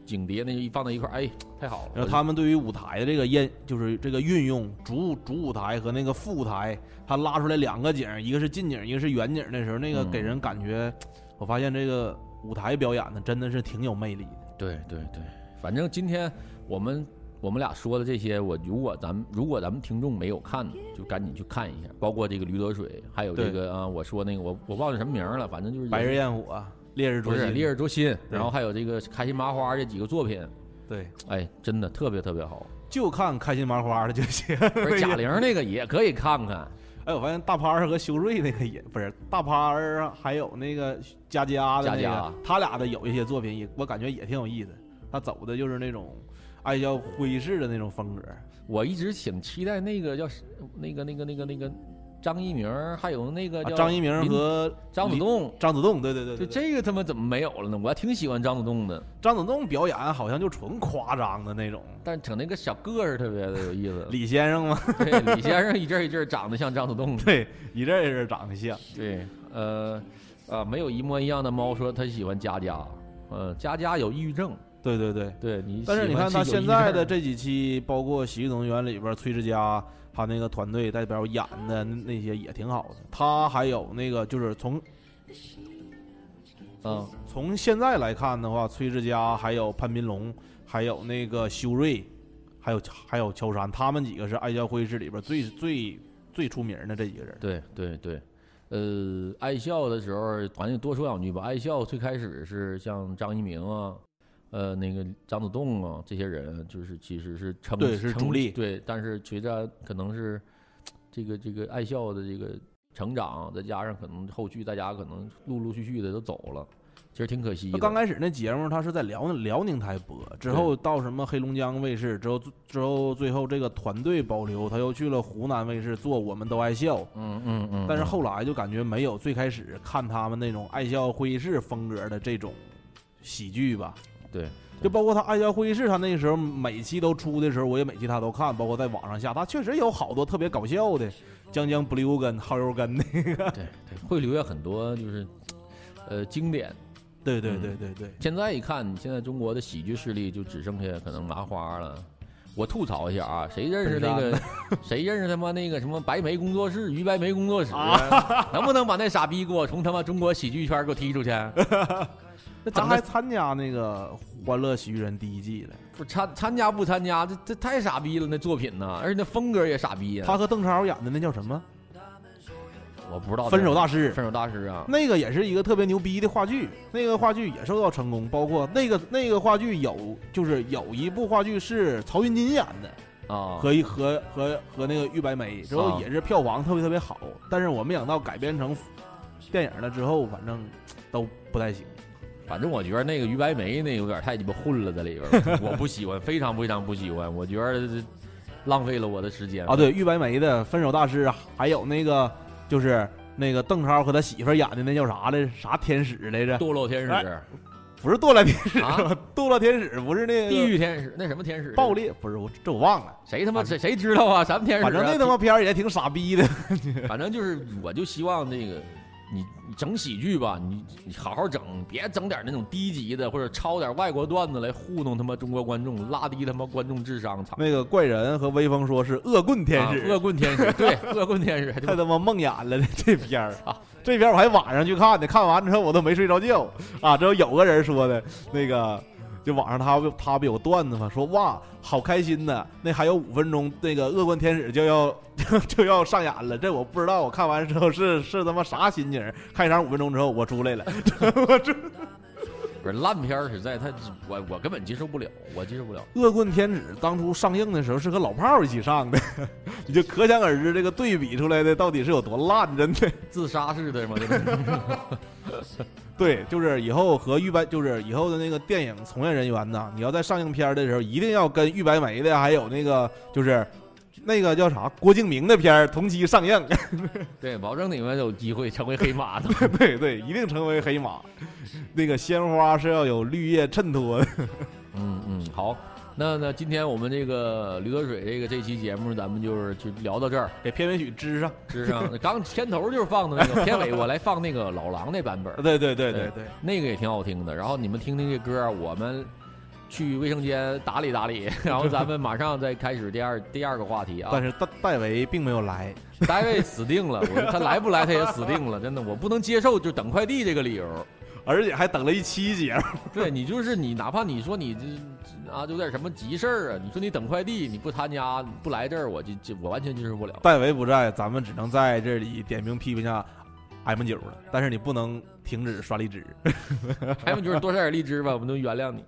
[0.06, 1.30] 景碟，那一放在一块儿，哎，
[1.60, 1.92] 太好了。
[1.96, 10.92] 然后他们对于舞台的这个演，就是这个运用主主舞台和那个副舞台，他拉出来两个景，一个是近景，一个是远景的时候，那个嗯给人感觉，
[11.38, 14.56] 我发现这个舞台表演的真的是挺有魅力的。
[14.58, 15.22] 对对对，
[15.62, 16.32] 反正今天
[16.68, 17.06] 我们
[17.42, 26.64] 我们俩说的这些，我如果咱们如果咱们听众没有看的，就赶紧去看一下，包括这个驴得水，还有这个啊，我说那个我我忘了什么名儿了，反正就是白日焰火、
[26.96, 30.46] 烈日灼心，烈日灼心，然后还有这个开心麻花这几个作品，
[30.88, 32.66] 对，哎，真的特别特别好。
[32.90, 34.58] 就看开心麻花的就行。
[34.58, 36.68] 不是贾玲那个也可以看看，
[37.06, 44.72] 哎，我发现大潘儿和修睿那个也不是大潘儿，还有那个佳佳的那佳佳个，他俩的有一些作品也我感觉也挺有意思。
[45.12, 46.16] 他走的就是那种
[46.70, 48.22] 爱叫灰式的那种风格。
[48.68, 50.28] 我一直挺期待那个叫
[50.76, 51.72] 那个那个那个那个
[52.22, 55.52] 张一鸣，还有那个啊叫张一鸣和张子栋。
[55.58, 57.80] 张子栋，对对对就这个他妈怎么没有了呢？
[57.82, 61.82] 我还挺喜欢张子栋的，张子栋表演好像就纯夸张的那种。
[62.04, 64.06] 但整那个小个儿特别的有意思。
[64.12, 67.18] 李先生吗，对，李先生一阵儿一阵儿长得像张子栋。
[67.18, 68.78] 对，一阵儿一阵儿长得像。
[68.96, 70.00] 对，呃，
[70.48, 72.86] 啊，没有一模一样的猫说他喜欢佳佳，
[73.30, 74.52] 呃，佳佳有抑郁症，
[74.82, 75.34] 对对对。
[75.40, 75.84] 对你。
[75.86, 82.96] 但是你看他现在的，这几期，包括《喜剧总动员》里边，崔志佳他那个团队代表演的那那些也挺好的。
[83.12, 84.82] 他还有那个就是从
[86.84, 90.34] 嗯，从现在来看的话，崔志佳还有潘斌龙，
[90.66, 92.06] 还有那个修睿，
[92.60, 96.00] 还有还有乔杉，他们几个是爱笑会议室里边最最
[96.32, 97.38] 最出名的这几个人。
[97.42, 98.22] 对对对，
[98.70, 101.42] 呃，爱笑的时候，反正多说两句吧。
[101.42, 103.94] 爱笑最开始是像张一鸣啊，
[104.52, 110.42] 呃，那个张子栋啊这些人，就是其实是成对是主力对，但是随着可能是
[111.12, 112.52] 这个这个爱笑的这个
[112.94, 116.68] 成长，再加上可能后续大家可能陆陆续续的都走了，
[117.14, 117.78] 其实挺可惜的。
[117.78, 126.98] 刚开始那节目，他是在辽辽宁台播，之后到什么黑龙江卫视，之后之后最后这个团队保留，他又去了湖南卫视做《我们都爱笑》。
[127.14, 132.52] 嗯嗯嗯，但是嗯后来就感觉没有最开始看他们那种爱笑会议室风格的这种
[133.22, 133.94] 喜剧吧。
[134.32, 134.48] 对，
[134.82, 141.12] 就包括他爱笑会议室，他那时候每期都出的时候，我也每期他都看，包括在网上下，他确实有好多特别搞笑的，
[141.52, 143.36] 江江不溜根、耗油根那个。
[143.52, 145.28] 对对，会留下很多就是
[146.08, 146.74] 呃经典。
[147.22, 151.96] 对对嗯对对对，现在一看，现在中国的喜剧势力就只剩下可能麻花了。
[152.56, 154.40] 我吐槽一下啊，谁认识那个？
[154.82, 157.74] 谁认识他妈那个什么白眉工作室、于白眉工作室？
[157.74, 161.30] 啊能不能把那傻逼给我从他妈中国喜剧圈给我踢出去？
[162.64, 164.12] 那他还参加那个
[164.46, 165.76] 《欢乐喜剧人》第一季了。
[165.98, 167.26] 不参参加不参加？
[167.26, 170.24] 这这太傻逼了，那作品呢，而且那风格也傻逼呀。
[170.26, 171.62] 他和邓超演的那叫什么？
[173.12, 187.18] 我不知道分手大师分手大师啊，那个也是一个特别牛逼的话剧，那个话剧也受到成功，包括那个那个话剧有就是有一部话剧是曹云金演的，啊，和一和和和那个玉白梅，之后啊也是票房特别特别好，
[187.50, 188.78] 但是我没想到改编成
[189.52, 190.64] 电影了之后，反正
[191.12, 191.88] 都不太行。
[192.50, 198.04] 反正我觉得那个于白梅那有点太鸡巴混了，在里边，我不喜欢，非常非常不喜欢，我觉得这
[198.66, 201.26] 浪费了我的时间啊，对，于白梅的《分手大师》，
[201.56, 202.30] 还有那个
[202.68, 205.50] 就是那个邓超和他媳妇演的那叫啥来着？
[205.56, 206.58] 啥天使来着？
[206.58, 207.40] 堕落天使、哎
[208.02, 208.98] 不是堕落天使，啊，
[209.36, 211.74] 堕落天使不是那个地狱天使，那什么天使？
[211.74, 213.14] 暴烈，不是我这我忘了。
[213.26, 214.42] 谁他妈谁谁知道啊？
[214.42, 214.88] 什么天使、啊？
[214.88, 216.48] 反正那他妈片儿也挺傻逼的。
[217.10, 218.82] 反正就是，我就希望那个
[219.32, 227.46] 你你整喜剧吧，你你好好整，别整点那种低级的或者抄点外国段子来糊弄他妈中国观众，拉低他妈观众智商。
[227.46, 227.56] 操！
[227.60, 233.78] 那个怪人和威风说是恶棍天使，啊恶棍天使，对，恶棍天使， 太他妈梦魇了这片儿啊！
[234.04, 236.68] 这片儿我还晚上去看的，看完之后我都没睡着觉
[237.00, 237.16] 啊！
[237.16, 239.02] 之后有个人说的，那个
[239.50, 241.10] 就网上他不他不有段子吗？
[241.12, 242.64] 说哇，好开心呐！
[242.84, 246.56] 那还有五分钟，那个恶棍天使就要就 就要上演了。
[246.56, 249.34] 这我不知道，我看完之后是是他妈啥心情？
[249.54, 250.86] 开场五分钟之后我出来了，
[251.48, 251.76] 我 这
[252.82, 253.88] 不是烂片儿，实在他
[254.28, 256.02] 我我根本接受不了，我接受不了。
[256.16, 259.20] 恶棍天使当初上映的时候是和老炮儿一起上的，
[259.86, 263.12] 你就可想而知这个对比出来的到底是有多烂，真的。
[263.30, 264.16] 自杀式的吗？
[264.18, 265.84] 就是
[266.18, 273.66] 对，就是以后和玉白，就是以后的那个电影从业人员呢，你要在上映片儿的时候，一定要跟玉白梅的，还有那个就是
[274.24, 276.64] 那个叫啥郭敬明的片儿同期上映。
[277.40, 279.50] 对，保证你们有机会成为黑马的。
[279.78, 281.20] 对对，一定成为黑马。
[281.94, 284.28] 那个鲜花是要有绿叶衬托的。
[284.96, 285.78] 嗯嗯，好，
[286.16, 290.50] 那那今天我们这个驴得水这个这期节目，咱们就是就聊到这儿。
[290.64, 291.52] 给片尾曲支上。
[291.68, 297.56] 支上， 刚片头就是放的那个，片尾我来放那个老狼那版本，对对对对对对，那个也挺好听的。
[297.56, 299.24] 然后你们听听这歌，我们
[299.90, 304.42] 去卫生间打理打理， 然后咱们马上再开始第二第二个话题啊但。
[304.42, 305.94] 是戴戴维并没有来。
[306.28, 311.06] 戴维死定了，我 他来不来他也死定了，真的，我不能接受就等快递这个理由。
[311.46, 320.40] 而且还等了一期节目， 对你就是你，哪怕你说你这啊有点什么急事儿啊，你说你等快递你不参加不来这儿，我就就我完全接受不了。
[320.44, 323.26] 戴维不在，咱们只能在这里点名批评下
[323.86, 324.38] M 九了。
[324.52, 326.24] 但是你不能停止刷荔枝。
[327.26, 329.04] 还有就是多晒点荔枝吧，我们能原谅你。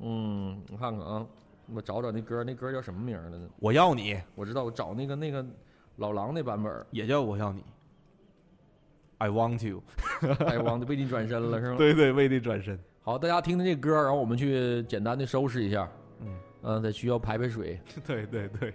[0.00, 1.26] 嗯，我看看啊，
[1.72, 3.48] 我找找那歌，那歌叫什么名儿来着？
[3.58, 5.44] 我要你，我知道，我找那个那个
[5.96, 7.62] 老狼那版本儿，也叫我要你。
[9.18, 11.76] I want you，I want 为你转身了是吗？
[11.78, 12.78] 对对，为你转身。
[13.02, 15.86] 好，大家听听这歌，然后我们去简单的收拾一下。
[16.20, 17.78] 嗯，嗯、得需要排排水。
[18.06, 18.74] 对 对对。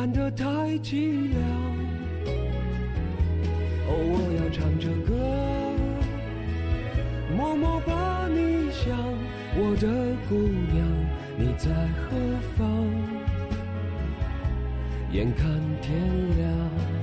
[0.00, 0.46] 看得太
[0.78, 1.38] 凄凉，
[3.86, 5.12] 哦，我要唱着歌，
[7.36, 8.96] 默默把你想，
[9.58, 9.86] 我的
[10.26, 10.80] 姑娘，
[11.36, 11.68] 你在
[12.00, 12.16] 何
[12.56, 12.64] 方？
[15.12, 15.44] 眼看
[15.82, 15.92] 天
[16.38, 16.99] 亮。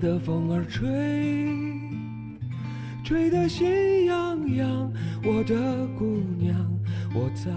[0.00, 0.88] 的风儿吹
[3.04, 4.92] 吹得心痒痒
[5.22, 6.56] 我的姑娘
[7.14, 7.50] 我在